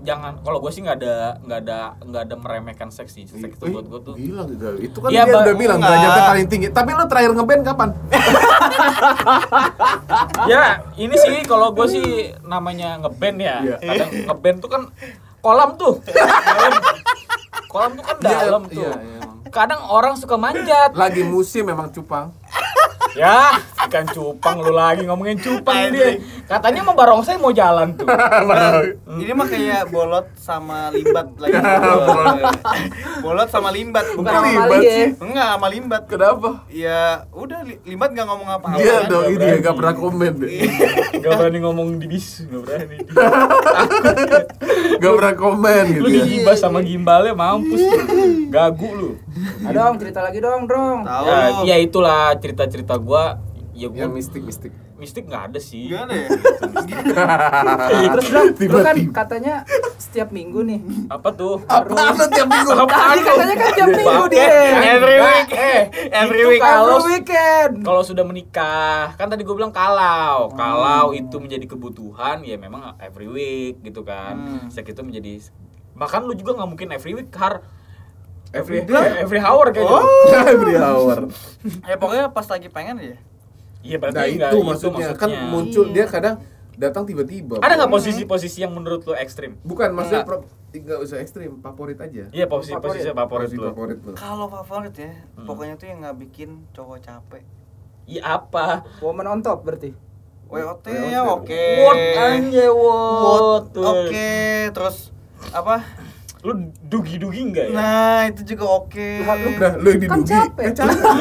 [0.00, 3.68] jangan kalau gue sih nggak ada nggak ada nggak ada meremehkan seks sih seks itu
[3.68, 4.70] buat gue tuh Gila, gila.
[4.80, 6.68] Itu kan Iya, dia udah bilang derajatnya paling tinggi.
[6.72, 7.88] Tapi lu terakhir ngeband kapan?
[10.52, 12.06] ya ini sih kalau gue sih
[12.44, 13.76] namanya ngeband ya Iya.
[13.84, 14.82] kadang ngeband tuh kan
[15.40, 15.98] kolam tuh.
[17.66, 18.82] Kolam tuh kan Iya, dalam tuh.
[18.82, 19.46] iya, iya, emang.
[19.48, 20.90] kadang orang suka manjat.
[20.92, 22.34] Lagi musim memang cupang.
[23.12, 23.54] ya
[23.90, 28.06] ikan cupang lu lagi ngomongin cupang dia katanya mau barongsai mau jalan tuh
[29.20, 31.58] Ini mah kayak bolot sama limbat lagi.
[33.20, 34.48] bolot sama limbat Bukan sama
[34.78, 34.88] ya.
[34.88, 35.06] sih?
[35.18, 36.02] Enggak sama limbat.
[36.06, 36.50] Kenapa?
[36.68, 38.78] Ya udah li- limbat nggak ngomong apa-apa.
[38.78, 39.02] Dia kan?
[39.06, 39.60] dong nggak ini ya berani.
[39.60, 40.50] gak pernah komen deh.
[41.20, 42.96] nggak berani ngomong di bis nggak berani
[45.00, 46.16] Gak pernah komen gitu lu ya.
[46.22, 47.98] digibas sama gimbalnya mampus lu.
[48.48, 49.10] gagu lu
[49.62, 50.98] Ada dong, cerita lagi dong, Dong.
[51.02, 53.40] Tahu ya, ya itulah cerita-cerita gua
[53.72, 54.72] ya gua Yang mistik-mistik.
[54.94, 56.28] mistik nggak ada sih Gimana ya?
[58.12, 59.54] Terus dong, lu kan katanya
[59.96, 60.80] setiap minggu nih.
[61.08, 62.70] apa tuh Apaan lu tiap minggu?
[62.76, 64.48] Tadi katanya kan tiap minggu Eh, dia.
[64.90, 65.48] Every eh, week.
[65.50, 65.80] eh,
[66.10, 66.60] Every itu week.
[66.60, 67.72] kalau Every weekend.
[67.80, 73.26] kalau sudah menikah kan tadi gue bilang kalau kalau itu menjadi kebutuhan ya memang every
[73.26, 74.68] week gitu kan Hmm.
[74.68, 75.32] itu menjadi
[75.92, 77.60] bahkan lu juga nggak mungkin every week har
[78.50, 79.22] Every every day?
[79.22, 80.26] every hour kayaknya Oh.
[80.50, 81.30] Every hour.
[81.84, 83.14] Ya pokoknya pas lagi pengen ya.
[83.80, 85.06] Iya berarti Nah nggak itu maksudnya.
[85.14, 86.36] Kan muncul dia kadang
[86.74, 87.58] datang tiba-tiba.
[87.58, 90.40] ada nggak posisi-posisi yang menurut lu ekstrim Bukan maksudnya Enggak.
[90.40, 92.30] pro- nggak usah ekstrim, favorit aja.
[92.30, 93.02] iya posisi Favorit.
[93.02, 94.12] posisi favorit Posisi favorit lu.
[94.14, 95.44] Kalau favorit ya, Hmm.
[95.44, 97.42] pokoknya tuh yang nggak bikin cowok capek.
[98.06, 99.92] iya apa Woman on top berarti.
[100.46, 101.62] WOT ya oke.
[101.78, 104.30] what anjay what Oke,
[104.68, 105.14] terus
[105.48, 105.78] apa?
[106.40, 109.08] Lu dugi-dugi enggak ya Nah, itu juga oke.
[109.22, 110.32] Lah, lu Udah, lu yang Kan didugi.
[110.32, 110.66] capek.
[110.72, 111.12] Capek.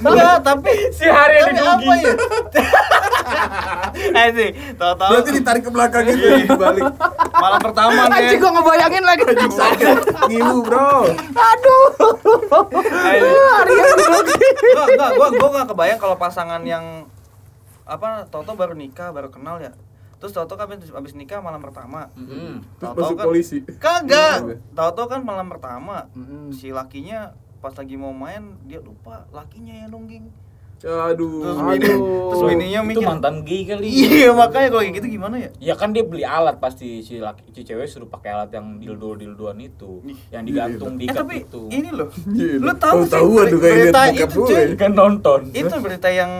[0.00, 2.14] Enggak, tapi si hari yang tapi didugi apa ya?
[3.98, 6.84] Eh sih, tahu-tahu Berarti ditarik ke belakang gitu, balik.
[7.34, 8.14] malam pertama nih.
[8.16, 9.22] Anjing gua ngebayangin lagi.
[10.28, 10.92] Ngilu, Bro.
[11.34, 11.82] Aduh.
[12.78, 14.36] Hari yang didugi.
[14.38, 16.84] Enggak, enggak, gua gua enggak kebayang kalau pasangan yang
[17.82, 19.72] apa Toto baru nikah, baru kenal ya.
[20.18, 22.10] Terus Toto kan abis, abis nikah malam pertama.
[22.18, 22.58] Hmm.
[22.78, 23.56] Terus Tahu-tahu masuk polisi.
[23.78, 24.58] Kagak.
[24.74, 26.50] Tahu-tahu kan malam pertama Mm-mm.
[26.50, 30.26] si lakinya pas lagi mau main dia lupa lakinya yang nungging.
[30.80, 31.42] Aduh.
[31.42, 31.90] Terus bini,
[32.24, 33.02] terus bininya itu mikir.
[33.04, 35.50] mantan gay kali Iya, makanya kalau kayak gitu gimana ya?
[35.58, 39.14] Ya kan dia beli alat pasti si laki si cewek suruh pakai alat yang dildo
[39.14, 41.62] dildoan itu, yang digantung di Eh ikat tapi itu.
[41.68, 42.06] ini loh.
[42.28, 44.64] Iya, Lu tahu sih tahu-tahuan tuh kayak berita itu cuy.
[44.76, 45.40] kan nonton.
[45.50, 46.32] Itu berita yang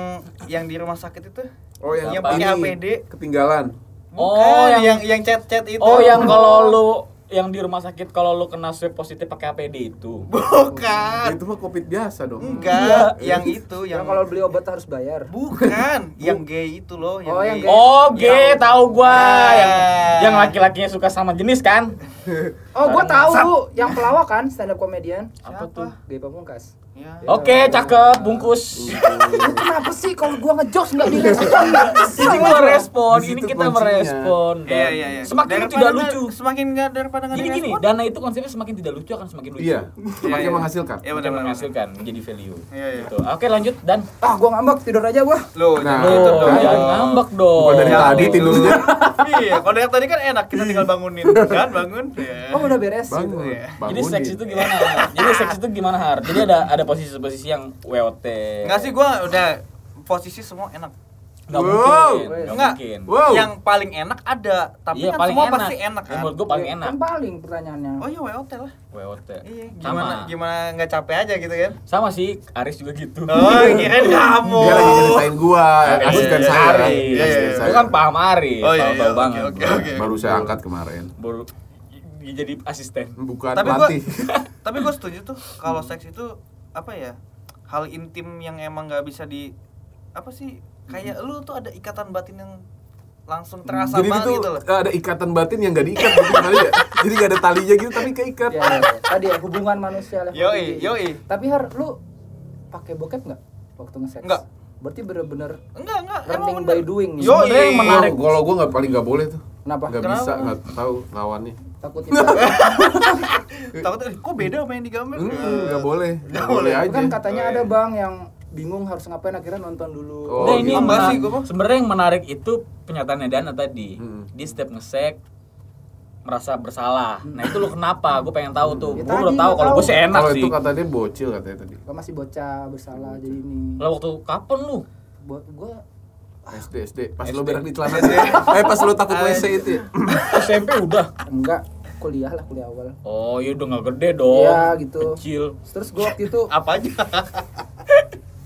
[0.47, 1.43] yang di rumah sakit itu.
[1.79, 2.55] Oh yang, Yang apa pakai?
[2.55, 2.85] APD.
[3.09, 3.67] Ketinggalan.
[4.13, 5.79] Oh, yang yang chat-chat itu.
[5.79, 6.89] Oh, yang kalau lu
[7.29, 10.25] yang di rumah sakit kalau lu kena swab positif pakai APD itu.
[10.33, 11.29] bukan.
[11.31, 12.41] Itu mah covid biasa dong.
[12.41, 15.29] Enggak, yang itu Yang yang kalau beli obat harus bayar.
[15.29, 17.69] bukan, yang gay itu loh, Oh, yang gay.
[17.69, 19.55] Oh, gay tahu gua Ya.
[19.55, 19.73] yang
[20.19, 21.93] yang laki-lakinya suka sama jenis kan?
[22.79, 25.29] Oh, gua tahu yang pelawak kan stand up comedian.
[25.43, 25.75] Apa Siapa?
[25.75, 25.91] tuh?
[26.07, 26.79] Gay pamungkas.
[26.99, 27.15] Ya.
[27.29, 28.91] Oke, cakep, bungkus.
[29.55, 31.65] Kenapa sih kalau gua ngejokes enggak direspon?
[32.25, 33.77] Ini gua respon, Di ini kita kuncinya.
[33.77, 34.55] merespon.
[34.65, 35.23] Iya, iya, iya.
[35.23, 36.23] Semakin Daripada tidak nggak- lucu.
[36.33, 39.63] Semakin enggak daripada enggak Gini gini, dana itu konsepnya semakin tidak lucu akan semakin lucu.
[39.65, 39.81] Iya.
[40.19, 40.51] Semakin iya.
[40.53, 40.97] menghasilkan.
[40.99, 42.57] Iya Semakin benar menghasilkan, menjadi value.
[42.69, 43.01] Iya, iya.
[43.01, 43.17] Gitu.
[43.21, 45.39] Oke, lanjut dan Ah, gua ngambek tidur aja gua.
[45.55, 46.51] Loh, Nah, jangan gitu dong.
[46.59, 47.63] jangan ngambek dong.
[47.63, 48.35] Bukan dari Ya, tadi ampun.
[48.35, 48.73] tidurnya.
[49.39, 52.05] iya, kalau dari tadi kan enak kita tinggal bangunin kan, bangun.
[52.13, 52.37] Iya.
[52.51, 53.09] Oh, udah beres.
[53.09, 53.45] Bangun.
[53.45, 53.67] Iya.
[53.87, 54.75] Jadi seks itu gimana?
[55.13, 56.19] Jadi seks itu gimana har?
[56.21, 58.25] Jadi ada ada posisi-posisi yang WOT.
[58.65, 59.61] Enggak sih gua udah
[60.03, 60.89] posisi semua enak.
[61.47, 61.73] Nggak Wow.
[61.73, 62.29] mungkin.
[62.29, 62.73] Nggak Enggak.
[62.75, 63.01] mungkin.
[63.07, 63.31] Wow.
[63.33, 65.55] Yang paling enak ada, tapi Iya, kan paling semua enak.
[65.57, 66.19] pasti enak Ya, kan.
[66.19, 66.87] menurut gua paling Ya, enak.
[66.87, 67.93] Kan paling pertanyaannya.
[67.95, 68.73] Oh iya WOT lah.
[68.91, 69.29] WOT.
[69.39, 69.81] Iya, Sama.
[69.81, 71.73] gimana gimana nggak capek aja gitu kan?
[71.83, 73.21] Sama sih, Aris juga gitu.
[73.23, 74.61] Oh, kirain kamu.
[74.61, 76.07] Dia lagi ceritain gua, Aris.
[76.07, 76.65] asisten iya, saya.
[76.69, 76.85] Aris.
[76.85, 77.65] Asisten Iya, iya, saya.
[77.65, 79.43] Gua kan paham Aris, Oh, iya, tahu iya, banget.
[79.47, 79.91] oke, oke.
[79.97, 81.05] Baru saya angkat kemarin.
[81.17, 81.41] Baru
[82.21, 83.07] jadi asisten.
[83.17, 84.03] Bukan Tapi gua pelatih.
[84.67, 86.27] tapi gua setuju tuh kalau seks itu
[86.73, 87.13] apa ya?
[87.69, 89.53] Hal intim yang emang nggak bisa di
[90.13, 90.61] apa sih?
[90.89, 92.53] Kayak lu tuh ada ikatan batin yang
[93.29, 94.61] langsung terasa Jadi banget itu gitu loh.
[94.65, 96.71] ada ikatan batin yang gak diikat gitu kali ya.
[97.05, 98.53] Jadi gak ada talinya gitu tapi keikat.
[98.57, 98.93] Ya, ya, ya.
[99.05, 101.07] tadi ya hubungan manusia level Yoi, yoi.
[101.29, 102.01] Tapi har lu
[102.73, 103.41] pakai bokep nggak
[103.77, 104.23] waktu nge-sex?
[104.25, 104.43] Nggak.
[104.81, 106.23] Berarti bener-bener Enggak, enggak.
[106.25, 107.25] learning by doing nih.
[107.29, 108.11] Yo, Sebenarnya yang menarik.
[108.17, 109.41] Kalau kalau gua nggak paling nggak boleh tuh.
[109.45, 109.85] Kenapa?
[109.93, 110.17] Nggak Kenapa?
[110.25, 111.55] bisa, nggak tahu lawannya.
[111.79, 112.11] Takutnya.
[113.85, 115.17] Takutnya kok beda sama yang digambar?
[115.17, 115.31] Hmm,
[115.69, 116.13] nggak boleh.
[116.25, 116.73] Nggak boleh boleh.
[116.77, 116.93] aja.
[116.93, 118.15] kan katanya ada bang yang
[118.49, 120.21] bingung harus ngapain akhirnya nonton dulu.
[120.27, 121.13] Oh, Nah, ini mah.
[121.45, 123.95] sebenarnya yang menarik itu pernyataannya Dana tadi.
[123.95, 124.25] Hmm.
[124.33, 125.21] Dia setiap ngesek
[126.25, 127.25] merasa bersalah.
[127.25, 128.21] Nah, itu lu kenapa?
[128.21, 128.93] Gue pengen tahu tuh.
[128.95, 130.43] Ya, Gue udah tahu kalau gue sih enak Kalau sih.
[130.43, 131.75] itu katanya bocil katanya tadi.
[131.79, 133.79] Gua masih bocah bersalah jadi ini.
[133.79, 134.79] Lah waktu kapan lu?
[135.25, 135.73] Buat gua
[136.51, 137.35] SD SD pas SD.
[137.35, 137.99] lo berak di celana
[138.57, 139.83] eh pas lo takut WC itu ya
[140.41, 141.07] SMP udah.
[141.27, 141.61] enggak
[141.99, 142.95] kuliah lah kuliah awal.
[143.03, 144.39] Oh, ya udah nggak gede dong.
[144.41, 145.01] Iya, gitu.
[145.13, 145.45] Kecil.
[145.67, 146.93] Terus gua waktu itu Apa aja?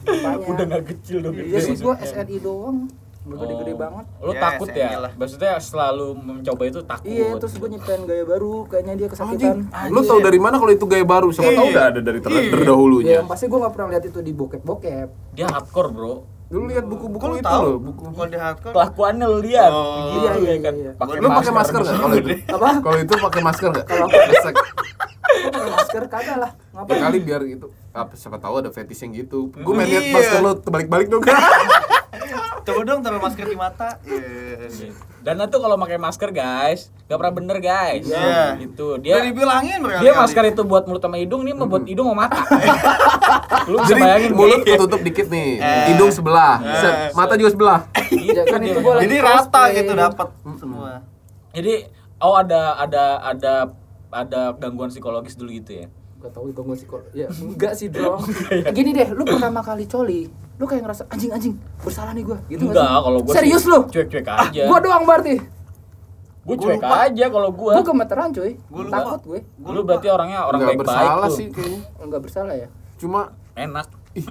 [0.03, 0.47] apanya?
[0.47, 1.35] Udah nggak kecil dong.
[1.37, 2.25] Iya sih gua maksudnya.
[2.25, 2.79] SNI doang.
[3.23, 3.79] Udah gede-gede Oh.
[3.79, 4.05] banget.
[4.19, 4.89] Lu Ya, takut ya?
[4.99, 5.13] lah.
[5.15, 7.07] Maksudnya selalu mencoba itu takut.
[7.07, 9.93] Iya, terus gua nyiptain gaya baru, kayaknya dia anjing kesakitan.
[9.93, 11.73] lo tau dari mana kalau itu gaya baru siapa tahu Iya.
[11.73, 12.51] udah ada dari ter Iya.
[12.51, 15.09] terdahulunya Ya, yang pasti gua nggak pernah lihat itu di bokep-bokep.
[15.31, 16.15] Dia hardcore, Bro.
[16.53, 17.63] Lu lihat buku-buku lu itu tahu?
[17.65, 18.75] loh buku Kalau di hardcore.
[18.77, 19.71] Kelakuannya lu lihat.
[19.73, 19.89] Oh.
[20.13, 20.75] Gitu Iya, iya, ya kan.
[20.77, 20.93] iya.
[21.17, 22.69] lu pakai masker nggak kalau itu Apa?
[22.79, 24.55] kalau itu pakai masker nggak Kalau Gesek.
[25.43, 26.51] Pakai masker kagak lah.
[26.73, 27.01] Ngapain?
[27.03, 30.15] kali biar itu apa siapa tahu ada fetish yang gitu gue main lihat Iya.
[30.15, 31.21] masker lo terbalik-balik dong
[32.63, 33.99] Coba dong taruh masker di mata.
[34.03, 34.93] Iya.
[35.23, 38.05] Dan itu kalau pakai masker, guys, gak pernah bener, guys.
[38.05, 38.59] Iya.
[38.59, 38.99] Gitu.
[38.99, 40.05] Dia Dia dibilangin berkali-kali.
[40.05, 42.43] dia masker itu buat mulut sama hidung, nih mau buat hidung sama mata.
[43.71, 45.87] Lu bisa jadi bayangin mulut ketutup dikit nih Eh.
[45.95, 47.11] hidung sebelah Eh.
[47.15, 47.81] mata juga sebelah
[48.35, 50.91] Ya kan itu gua lagi Jadi rata gitu dapat semua.
[51.53, 51.75] Jadi
[52.19, 53.55] oh ada ada ada
[54.11, 55.87] ada gangguan psikologis dulu gitu ya.
[56.19, 57.03] Gak tau sih kok.
[57.11, 58.23] Ya enggak sih, Bro.
[58.77, 60.31] Gini deh, lu pertama kali coli,
[60.63, 62.39] lu kayak ngerasa anjing anjing bersalah nih gua.
[62.47, 63.03] Gitu nggak Enggak, sih?
[63.03, 63.79] kalau gua Serius sih lu?
[63.85, 64.63] Cuek-cuek Ah, aja.
[64.65, 65.35] gua doang berarti.
[66.41, 66.97] Gua Gua cuek lupa.
[67.03, 67.73] aja kalau gua.
[67.73, 68.53] Gua gemeteran, cuy.
[68.65, 68.95] Gua lupa.
[68.97, 69.41] Takut gue.
[69.57, 71.37] Gua Lu berarti orangnya orang nggak baik-baik bersalah tuh.
[71.37, 72.69] sih kayaknya Enggak bersalah ya?
[72.95, 73.21] cuma
[73.53, 73.87] Enak.
[74.13, 74.27] ih,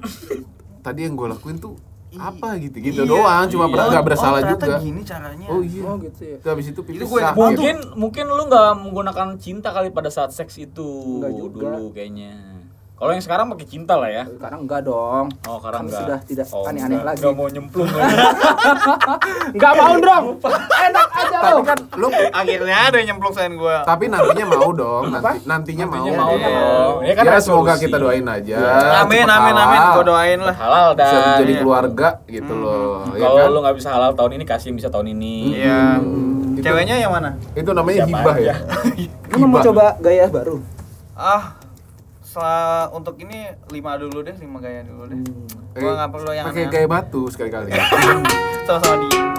[0.82, 1.76] tadi yang gue lakuin tuh
[2.14, 3.10] apa gitu gitu Iya.
[3.10, 3.88] doang cuma Iya.
[3.90, 5.48] nggak bersalah oh, juga gini caranya.
[5.48, 6.38] oh iya Oh gitu ya.
[6.38, 7.36] Terus habis itu pipis Itu gue sakit.
[7.38, 12.61] Mungkin mungkin lu nggak menggunakan cinta kali pada saat seks itu dulu kayaknya.
[13.02, 14.24] Kalau yang sekarang pakai cinta lah ya.
[14.30, 15.26] Sekarang enggak dong.
[15.44, 16.02] Oh, sekarang Kami enggak.
[16.06, 17.08] sudah tidak Oh, aneh-aneh enggak.
[17.08, 17.18] lagi.
[17.20, 18.16] Enggak mau nyemplung lagi.
[19.52, 20.24] Enggak mau dong.
[20.86, 21.62] Enak aja tapi lo.
[21.64, 23.82] kan lu Akhirnya ada yang nyemplung selain gua.
[23.84, 25.32] tapi nantinya mau dong nanti, Apa?
[25.44, 26.46] nantinya mau Nantinya mau Iya.
[26.48, 26.96] dong.
[27.02, 27.84] Ya kan ya semoga solusi.
[27.84, 28.58] kita doain aja
[29.02, 29.94] Amin cepet amin amin halal.
[29.96, 30.56] gua doain lah.
[30.56, 31.10] halal dah.
[31.10, 31.58] bisa Iya.
[31.58, 33.50] keluarga gitu loh ya Kalau kan?
[33.50, 35.36] lu nggak bisa halal tahun ini kasih yang bisa tahun ini.
[35.58, 35.82] Iya.
[36.54, 37.34] Itu- Ceweknya yang mana?
[37.52, 38.56] itu namanya Siapa hibah ya.
[39.32, 40.62] Lu mau coba gaya baru?
[41.14, 41.58] Ah,
[42.32, 45.76] setelah untuk ini lima dulu deh lima gaya dulu deh hmm.
[45.76, 47.76] gua nggak perlu yang pakai gaya batu sekali kali
[48.64, 49.32] sama-sama di